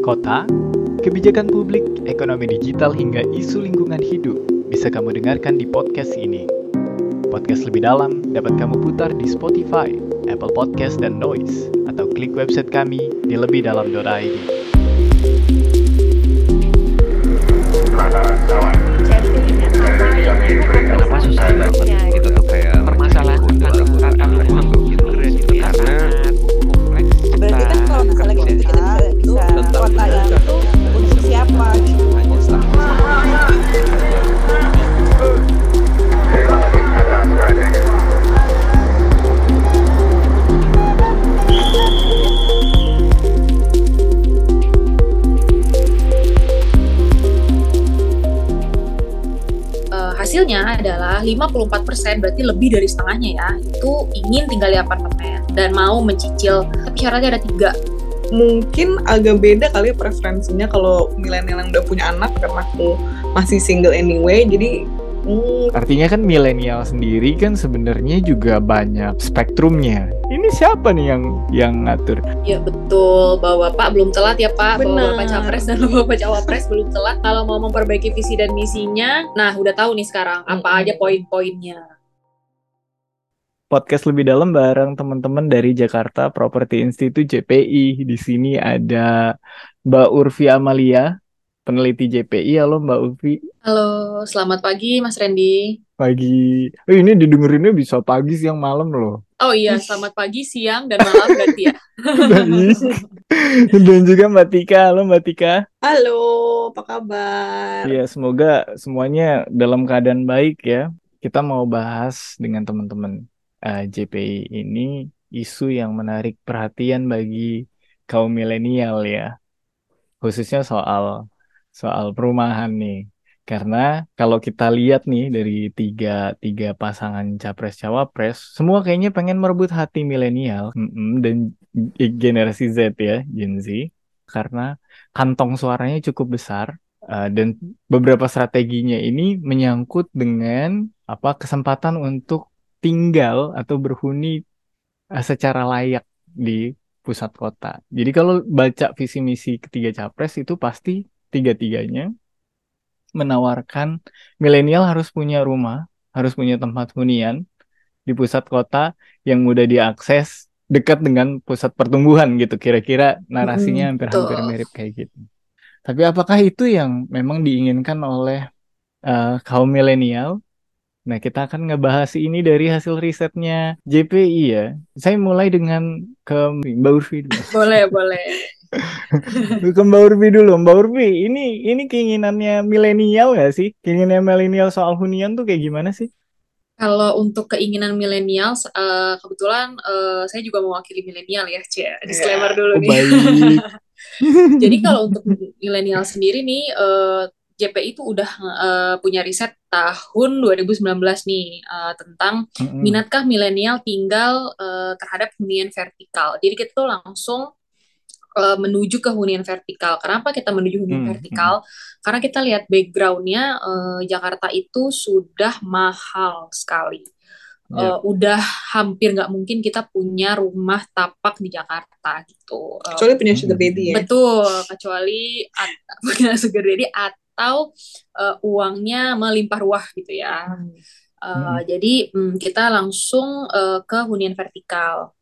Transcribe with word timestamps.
Kota, 0.00 0.48
kebijakan 1.04 1.52
publik, 1.52 1.84
ekonomi 2.08 2.48
digital 2.48 2.88
hingga 2.88 3.20
isu 3.36 3.68
lingkungan 3.68 4.00
hidup 4.00 4.40
bisa 4.72 4.88
kamu 4.88 5.12
dengarkan 5.12 5.60
di 5.60 5.68
podcast 5.68 6.16
ini. 6.16 6.48
Podcast 7.28 7.68
lebih 7.68 7.84
dalam 7.84 8.24
dapat 8.32 8.56
kamu 8.56 8.80
putar 8.80 9.12
di 9.12 9.28
Spotify, 9.28 9.92
Apple 10.24 10.56
Podcast, 10.56 11.04
dan 11.04 11.20
Noise, 11.20 11.68
atau 11.84 12.08
klik 12.08 12.32
website 12.32 12.72
kami 12.72 13.12
di 13.28 13.36
lebihdalam.id. 13.36 14.34
Kenapa 20.88 21.16
susah 21.20 21.48
banget 21.60 22.19
54% 51.36 52.22
berarti 52.22 52.42
lebih 52.42 52.68
dari 52.78 52.88
setengahnya 52.88 53.30
ya 53.36 53.48
itu 53.60 53.92
ingin 54.26 54.44
tinggal 54.48 54.70
di 54.72 54.78
apartemen 54.78 55.42
dan 55.54 55.74
mau 55.74 56.00
mencicil 56.00 56.66
tapi 56.66 56.96
syaratnya 56.98 57.36
ada 57.36 57.42
tiga 57.42 57.70
Mungkin 58.30 59.02
agak 59.10 59.42
beda 59.42 59.66
kali 59.74 59.90
ya 59.90 59.94
preferensinya 59.98 60.70
kalau 60.70 61.10
milenial 61.18 61.66
yang 61.66 61.74
udah 61.74 61.82
punya 61.82 62.14
anak 62.14 62.30
karena 62.38 62.62
aku 62.62 62.94
masih 63.34 63.58
single 63.58 63.90
anyway. 63.90 64.46
Jadi 64.46 64.86
hmm, 65.26 65.74
Artinya 65.74 66.06
kan 66.06 66.22
milenial 66.22 66.86
sendiri 66.86 67.34
kan 67.34 67.58
sebenarnya 67.58 68.22
juga 68.22 68.62
banyak 68.62 69.18
spektrumnya. 69.18 70.14
Ini 70.30 70.48
siapa 70.58 70.88
nih 70.96 71.06
yang 71.12 71.22
yang 71.50 71.74
ngatur? 71.84 72.18
ya 72.42 72.56
betul 72.66 73.36
bahwa 73.44 73.68
Bapak 73.74 73.88
belum 73.94 74.10
telat 74.16 74.36
ya 74.40 74.50
Pak 74.60 74.74
bahwa 74.80 74.96
Benar. 74.96 75.04
Bapak 75.12 75.26
capres 75.32 75.64
dan 75.68 75.76
Bapak 75.82 76.16
cawapres 76.22 76.64
belum 76.70 76.88
telat 76.94 77.16
kalau 77.26 77.42
mau 77.48 77.58
memperbaiki 77.60 78.08
visi 78.16 78.34
dan 78.40 78.50
misinya 78.56 79.10
nah 79.38 79.52
udah 79.60 79.74
tahu 79.76 79.90
nih 79.98 80.06
sekarang 80.08 80.40
apa 80.46 80.68
Mm-mm. 80.68 80.80
aja 80.80 80.92
poin-poinnya 81.00 81.78
Podcast 83.70 84.02
lebih 84.10 84.26
dalam 84.26 84.50
bareng 84.50 84.98
teman-teman 84.98 85.46
dari 85.46 85.70
Jakarta 85.70 86.26
Property 86.34 86.82
Institute 86.82 87.22
JPI. 87.30 88.02
Di 88.02 88.16
sini 88.18 88.58
ada 88.58 89.38
Mbak 89.86 90.08
Urfi 90.10 90.50
Amalia, 90.50 91.14
peneliti 91.62 92.10
JPI. 92.10 92.58
Halo 92.58 92.82
Mbak 92.82 92.98
Urfi. 93.06 93.32
halo 93.60 93.80
selamat 94.24 94.58
pagi 94.64 95.04
Mas 95.04 95.16
Randy 95.20 95.76
Pagi. 96.00 96.72
Oh, 96.88 96.96
ini 96.96 97.12
didengerinnya 97.12 97.76
bisa 97.76 98.00
pagi, 98.00 98.32
siang, 98.40 98.56
malam 98.56 98.88
loh. 98.88 99.20
oh 99.36 99.52
iya 99.52 99.76
selamat 99.76 100.16
pagi 100.16 100.48
siang 100.48 100.88
dan 100.88 100.96
malam 101.04 101.28
berarti 101.28 101.68
ya. 101.68 101.76
Dan 103.84 104.00
juga 104.08 104.24
Mbak 104.32 104.48
Tika. 104.48 104.80
Halo 104.88 105.04
Mbak 105.04 105.22
Tika. 105.28 105.68
halo, 105.84 106.20
apa 106.72 106.82
kabar? 106.88 107.84
Iya, 107.84 108.08
semoga 108.08 108.64
semuanya 108.80 109.44
dalam 109.52 109.84
keadaan 109.84 110.24
baik 110.24 110.64
ya. 110.64 110.88
Kita 111.20 111.44
mau 111.44 111.68
bahas 111.68 112.40
dengan 112.40 112.64
teman-teman 112.64 113.28
eh, 113.60 113.84
JPI 113.84 114.48
ini 114.48 115.04
isu 115.28 115.68
yang 115.68 115.92
menarik 115.92 116.40
perhatian 116.48 117.04
bagi 117.12 117.68
kaum 118.08 118.32
milenial 118.32 119.04
ya, 119.04 119.36
khususnya 120.16 120.64
soal 120.64 121.28
soal 121.68 122.16
perumahan 122.16 122.72
nih. 122.72 123.09
Karena 123.50 124.06
kalau 124.18 124.38
kita 124.46 124.66
lihat 124.78 125.02
nih 125.12 125.24
dari 125.36 125.56
tiga, 125.78 126.38
tiga 126.44 126.68
pasangan 126.82 127.26
capres-cawapres, 127.42 128.36
semua 128.56 128.78
kayaknya 128.84 129.10
pengen 129.16 129.42
merebut 129.42 129.70
hati 129.78 130.00
milenial 130.06 130.70
dan 131.24 131.36
generasi 132.22 132.64
Z 132.76 132.78
ya, 133.08 133.26
Gen 133.26 133.58
Z. 133.58 133.68
Karena 134.34 134.78
kantong 135.16 135.52
suaranya 135.60 135.98
cukup 136.08 136.38
besar 136.38 136.78
Uh, 137.00 137.32
dan 137.32 137.56
beberapa 137.88 138.28
strateginya 138.28 139.00
ini 139.00 139.40
menyangkut 139.40 140.12
dengan 140.12 140.84
apa 141.08 141.32
kesempatan 141.32 141.96
untuk 141.96 142.52
tinggal 142.84 143.56
atau 143.56 143.80
berhuni 143.80 144.44
uh, 145.08 145.24
secara 145.24 145.64
layak 145.64 146.04
di 146.28 146.76
pusat 147.00 147.32
kota. 147.32 147.80
Jadi 147.88 148.10
kalau 148.12 148.44
baca 148.44 148.92
visi 148.92 149.24
misi 149.24 149.56
ketiga 149.56 149.90
capres 149.96 150.38
itu 150.44 150.60
pasti 150.60 151.08
tiga-tiganya 151.32 152.12
menawarkan 153.12 154.02
milenial 154.42 154.86
harus 154.86 155.10
punya 155.10 155.42
rumah, 155.42 155.86
harus 156.10 156.32
punya 156.34 156.56
tempat 156.56 156.92
hunian 156.96 157.46
di 158.06 158.12
pusat 158.16 158.46
kota 158.48 158.96
yang 159.22 159.44
mudah 159.44 159.68
diakses, 159.68 160.50
dekat 160.70 161.02
dengan 161.02 161.38
pusat 161.42 161.74
pertumbuhan 161.74 162.38
gitu. 162.38 162.56
Kira-kira 162.56 163.20
narasinya 163.26 163.90
hampir-hampir 163.90 164.38
mirip 164.46 164.70
kayak 164.72 164.90
gitu. 165.06 165.18
Tapi 165.80 166.02
apakah 166.04 166.38
itu 166.40 166.68
yang 166.68 167.08
memang 167.08 167.40
diinginkan 167.40 167.98
oleh 168.04 168.46
eh, 169.04 169.36
kaum 169.44 169.68
milenial? 169.68 170.38
Nah, 171.00 171.16
kita 171.16 171.48
akan 171.48 171.72
ngebahas 171.72 172.12
ini 172.12 172.44
dari 172.44 172.68
hasil 172.68 173.00
risetnya 173.00 173.80
JPI 173.88 174.42
ya. 174.52 174.66
Saya 174.92 175.16
mulai 175.16 175.48
dengan 175.48 176.04
ke 176.28 176.38
Mbak 176.60 176.92
Urfi 176.92 177.24
boleh 177.56 177.88
boleh 177.88 178.24
Ke 179.76 179.82
Mbak 179.88 180.00
Urfi 180.06 180.28
dulu. 180.36 180.50
Mbak 180.62 180.74
Urfi, 180.80 181.06
ini 181.26 181.40
ini 181.70 181.82
keinginannya 181.90 182.50
milenial 182.72 183.28
nggak 183.34 183.50
sih? 183.58 183.68
Keinginan 183.82 184.22
milenial 184.28 184.68
soal 184.76 184.94
hunian 185.00 185.30
tuh 185.38 185.44
kayak 185.48 185.62
gimana 185.66 185.90
sih? 185.98 186.08
Kalau 186.80 187.20
untuk 187.20 187.44
keinginan 187.52 187.92
milenial, 188.00 188.56
eh, 188.72 189.14
kebetulan 189.20 189.76
eh, 189.84 190.24
saya 190.32 190.40
juga 190.40 190.64
mewakili 190.64 191.04
milenial 191.04 191.44
ya, 191.52 191.60
Cia. 191.68 192.00
Disclaimer 192.08 192.50
dulu 192.56 192.74
Oh, 192.74 192.80
nih. 192.80 192.90
baik. 192.90 193.62
Jadi 194.60 194.76
kalau 194.84 195.08
untuk 195.08 195.24
milenial 195.60 196.04
sendiri 196.04 196.40
nih, 196.44 196.62
eh, 196.72 197.22
JPI 197.60 197.92
itu 197.92 198.02
udah 198.04 198.30
eh, 198.64 198.94
punya 199.04 199.20
riset 199.20 199.52
tahun 199.68 200.40
2019 200.40 201.24
nih 201.28 201.60
eh, 201.64 201.92
tentang 202.00 202.48
Mm-mm. 202.60 202.84
minatkah 202.84 203.22
milenial 203.28 203.80
tinggal 203.84 204.52
eh, 204.56 204.92
terhadap 205.00 205.32
hunian 205.40 205.68
vertikal. 205.72 206.36
Jadi 206.40 206.54
kita 206.56 206.72
tuh 206.76 206.88
langsung 206.88 207.52
eh, 208.38 208.56
menuju 208.60 208.96
ke 209.02 209.10
hunian 209.10 209.42
vertikal. 209.46 209.98
Kenapa 210.02 210.30
kita 210.36 210.50
menuju 210.54 210.76
hunian 210.86 211.02
Hmm, 211.02 211.10
vertikal? 211.16 211.64
Karena 212.04 212.18
kita 212.22 212.38
lihat 212.46 212.62
backgroundnya 212.70 213.42
eh, 213.58 214.00
Jakarta 214.10 214.46
itu 214.52 214.90
sudah 214.94 215.58
mahal 215.64 216.48
sekali. 216.52 217.02
Ya. 217.70 217.86
Eh, 217.86 217.98
udah 218.02 218.40
hampir 218.74 219.14
nggak 219.14 219.30
mungkin 219.30 219.62
kita 219.62 219.86
punya 219.94 220.34
rumah 220.34 220.82
tapak 220.90 221.38
di 221.38 221.48
Jakarta 221.54 222.22
gitu. 222.26 222.82
Eh, 222.82 222.90
Kecuali 222.90 223.14
punya 223.14 223.34
sugar 223.38 223.56
daddy 223.58 223.82
ya. 223.86 223.94
Betul, 224.02 224.46
kecuali 224.66 225.46
at- 225.54 225.82
punya 226.06 226.30
sugar 226.34 226.62
daddy 226.66 226.86
atau 226.90 227.70
eh, 228.18 228.34
uangnya 228.42 229.14
melimpah 229.14 229.58
ruah 229.62 229.86
gitu 229.94 230.12
ya. 230.18 230.50
Hmm. 230.50 230.74
Eh, 231.22 231.36
Mm-mm. 231.36 231.62
Jadi 231.70 231.92
mm, 232.10 232.32
kita 232.42 232.62
langsung 232.74 233.46
eh, 233.52 233.78
ke 233.86 233.98
hunian 234.08 234.34
vertikal. 234.34 235.14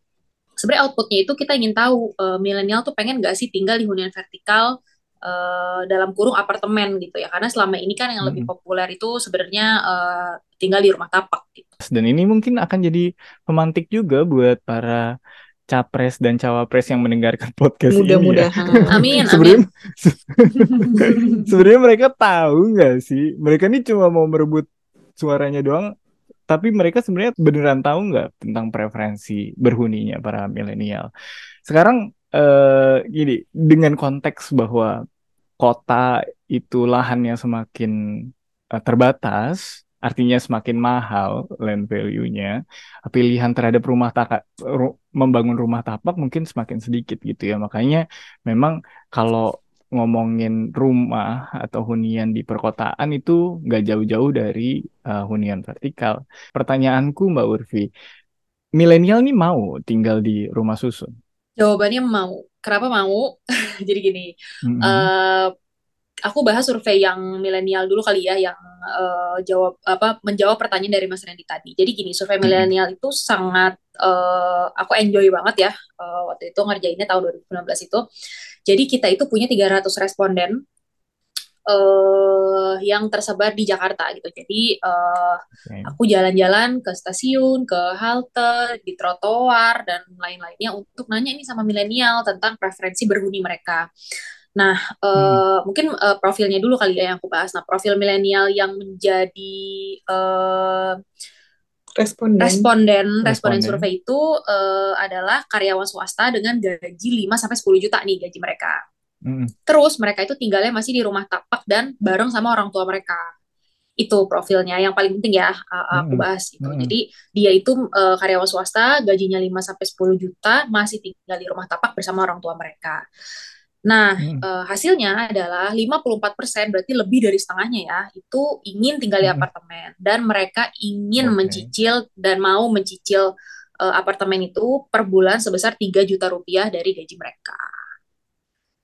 Sebenarnya 0.58 0.90
outputnya 0.90 1.18
itu 1.22 1.32
kita 1.38 1.54
ingin 1.54 1.72
tahu 1.72 2.12
eh, 2.18 2.38
milenial 2.42 2.82
tuh 2.82 2.92
pengen 2.92 3.22
nggak 3.22 3.38
sih 3.38 3.48
tinggal 3.48 3.78
di 3.78 3.86
hunian 3.86 4.10
vertikal 4.10 4.82
eh, 5.22 5.80
dalam 5.86 6.10
kurung 6.12 6.34
apartemen 6.34 6.98
gitu 6.98 7.22
ya. 7.22 7.30
Karena 7.30 7.46
selama 7.46 7.78
ini 7.78 7.94
kan 7.94 8.10
yang 8.10 8.26
lebih 8.26 8.42
populer 8.42 8.90
itu 8.90 9.22
sebenarnya 9.22 9.66
eh, 9.86 10.32
tinggal 10.58 10.82
di 10.82 10.90
rumah 10.90 11.06
tapak 11.06 11.46
gitu. 11.54 11.74
Dan 11.94 12.04
ini 12.10 12.26
mungkin 12.26 12.58
akan 12.58 12.78
jadi 12.82 13.14
pemantik 13.46 13.86
juga 13.86 14.26
buat 14.26 14.58
para 14.66 15.22
capres 15.68 16.16
dan 16.16 16.40
cawapres 16.40 16.88
yang 16.88 17.04
mendengarkan 17.04 17.52
podcast 17.52 17.92
ini 17.92 18.08
ya. 18.08 18.16
Mudah-mudahan. 18.16 18.64
Amin, 18.96 19.28
amin. 19.28 19.28
Sebenarnya 19.28 19.60
sebenarnya 21.52 21.80
mereka 21.84 22.06
tahu 22.08 22.72
nggak 22.72 22.96
sih? 23.04 23.36
Mereka 23.36 23.68
ini 23.68 23.84
cuma 23.84 24.08
mau 24.08 24.24
merebut 24.24 24.64
suaranya 25.12 25.60
doang, 25.60 25.92
tapi 26.48 26.72
mereka 26.72 26.98
sebenarnya 27.04 27.36
beneran 27.36 27.80
tahu 27.84 27.98
nggak 28.08 28.28
tentang 28.40 28.66
preferensi 28.72 29.52
berhuninya 29.52 30.16
para 30.24 30.48
milenial. 30.48 31.12
Sekarang 31.60 31.96
eh, 32.32 32.96
gini, 33.04 33.44
dengan 33.52 33.92
konteks 34.00 34.56
bahwa 34.56 35.04
kota 35.60 36.24
itu 36.48 36.88
lahannya 36.88 37.36
semakin 37.36 37.92
eh, 38.72 38.82
terbatas, 38.86 39.84
artinya 40.00 40.38
semakin 40.40 40.76
mahal 40.88 41.30
land 41.60 41.84
value-nya, 41.90 42.64
pilihan 43.12 43.52
terhadap 43.52 43.82
rumah 43.84 44.10
tapak 44.16 44.40
membangun 45.12 45.56
rumah 45.58 45.82
tapak 45.84 46.14
mungkin 46.16 46.48
semakin 46.48 46.78
sedikit 46.80 47.18
gitu 47.20 47.42
ya. 47.50 47.56
Makanya 47.60 48.08
memang 48.48 48.80
kalau 49.12 49.60
ngomongin 49.94 50.52
rumah 50.80 51.28
atau 51.64 51.80
hunian 51.90 52.28
di 52.36 52.40
perkotaan 52.48 53.08
itu 53.16 53.32
nggak 53.66 53.82
jauh-jauh 53.88 54.30
dari 54.40 54.62
uh, 55.08 55.22
hunian 55.30 55.60
vertikal. 55.68 56.14
Pertanyaanku 56.54 57.22
Mbak 57.34 57.46
Urfi, 57.52 57.78
milenial 58.78 59.18
nih 59.26 59.34
mau 59.44 59.60
tinggal 59.88 60.16
di 60.26 60.32
rumah 60.56 60.76
susun? 60.82 61.12
Jawabannya 61.58 62.00
mau. 62.06 62.34
Kenapa 62.62 62.86
mau? 62.90 63.18
Jadi 63.88 63.98
gini, 64.02 64.24
Mm-mm. 64.62 65.10
eh 65.18 65.46
aku 66.18 66.40
bahas 66.46 66.66
survei 66.66 66.98
yang 67.06 67.20
milenial 67.42 67.86
dulu 67.90 68.02
kali 68.02 68.26
ya, 68.28 68.34
yang 68.38 68.58
eh, 68.84 69.36
jawab 69.48 69.78
apa 69.86 70.18
menjawab 70.26 70.56
pertanyaan 70.60 70.94
dari 70.98 71.06
Mas 71.10 71.22
Randy 71.26 71.44
tadi. 71.46 71.70
Jadi 71.78 71.90
gini, 71.98 72.10
survei 72.16 72.38
milenial 72.42 72.94
itu 72.96 73.08
sangat 73.14 73.78
eh, 73.98 74.66
aku 74.74 74.92
enjoy 74.98 75.26
banget 75.34 75.56
ya 75.70 75.72
eh, 75.74 76.22
waktu 76.30 76.44
itu 76.54 76.60
ngerjainnya 76.66 77.06
tahun 77.10 77.20
2019 77.26 77.80
itu. 77.86 77.98
Jadi 78.68 78.82
kita 78.84 79.06
itu 79.08 79.24
punya 79.24 79.48
300 79.48 79.88
responden 79.96 80.68
eh 81.68 82.48
yang 82.80 83.08
tersebar 83.12 83.52
di 83.56 83.64
Jakarta 83.68 84.08
gitu. 84.16 84.28
Jadi 84.32 84.76
eh, 84.80 85.36
Oke. 85.40 85.76
aku 85.88 86.02
jalan-jalan 86.08 86.80
ke 86.84 86.92
stasiun, 86.92 87.64
ke 87.68 87.80
halte, 87.96 88.80
di 88.84 88.92
trotoar 88.96 89.84
dan 89.88 90.02
lain-lainnya 90.16 90.70
untuk 90.76 91.06
nanya 91.12 91.32
ini 91.34 91.44
sama 91.44 91.62
milenial 91.64 92.22
tentang 92.24 92.56
preferensi 92.60 93.04
berhuni 93.08 93.40
mereka. 93.44 93.88
Nah, 94.56 94.74
eh, 95.04 95.58
mungkin 95.66 95.94
eh, 95.94 96.16
profilnya 96.22 96.58
dulu 96.58 96.74
kali 96.80 96.98
ya 96.98 97.14
yang 97.14 97.18
aku 97.20 97.28
bahas. 97.30 97.52
Nah, 97.54 97.64
profil 97.68 97.94
milenial 98.00 98.50
yang 98.50 98.74
menjadi 98.74 99.64
eh, 100.02 100.94
Responden. 101.98 102.38
responden 102.38 103.06
responden 103.26 103.58
Responden. 103.58 103.62
survei 103.66 103.92
itu 103.98 104.20
eh, 104.46 104.94
adalah 105.02 105.42
karyawan 105.50 105.82
swasta 105.82 106.30
dengan 106.30 106.62
gaji 106.62 107.08
5 107.26 107.34
sampai 107.34 107.56
10 107.58 107.84
juta 107.84 107.98
nih 108.06 108.16
gaji 108.22 108.38
mereka. 108.38 108.72
Mm-mm. 109.18 109.50
Terus 109.66 109.98
mereka 109.98 110.22
itu 110.22 110.38
tinggalnya 110.38 110.70
masih 110.70 110.94
di 110.94 111.02
rumah 111.02 111.26
tapak 111.26 111.66
dan 111.66 111.98
bareng 111.98 112.30
sama 112.30 112.54
orang 112.54 112.70
tua 112.70 112.86
mereka. 112.86 113.18
Itu 113.98 114.30
profilnya 114.30 114.78
yang 114.78 114.94
paling 114.94 115.18
penting 115.18 115.42
ya 115.42 115.50
uh, 115.50 116.06
aku 116.06 116.14
bahas 116.14 116.54
itu. 116.54 116.62
Mm-mm. 116.62 116.86
Jadi 116.86 117.10
dia 117.34 117.50
itu 117.50 117.74
uh, 117.74 118.14
karyawan 118.14 118.46
swasta, 118.46 119.02
gajinya 119.02 119.42
5 119.42 119.74
sampai 119.74 119.84
10 119.90 120.22
juta, 120.22 120.54
masih 120.70 121.02
tinggal 121.02 121.38
di 121.42 121.46
rumah 121.50 121.66
tapak 121.66 121.98
bersama 121.98 122.22
orang 122.22 122.38
tua 122.38 122.54
mereka. 122.54 123.02
Nah, 123.88 124.20
Mm-mm. 124.20 124.38
uh, 124.44 124.64
hasilnya 124.68 125.32
adalah 125.32 125.72
54% 125.72 126.68
berarti 126.72 126.92
lebih 126.92 127.20
dari 127.26 127.38
setengahnya 127.40 127.80
ya, 127.90 128.00
itu 128.20 128.42
ingin 128.68 129.00
tinggal 129.00 129.20
di 129.24 129.28
Mm-mm. 129.28 129.36
apartemen 129.36 129.88
dan 129.96 130.18
mereka 130.28 130.68
ingin 130.84 131.32
Oke. 131.32 131.36
mencicil 131.38 131.94
dan 132.12 132.36
mau 132.42 132.68
mencicil 132.68 133.32
uh, 133.80 133.94
apartemen 134.00 134.40
itu 134.52 134.84
per 134.92 135.08
bulan 135.08 135.40
sebesar 135.40 135.72
3 135.80 136.04
juta 136.04 136.28
rupiah 136.28 136.68
dari 136.68 136.92
gaji 136.92 137.14
mereka 137.16 137.56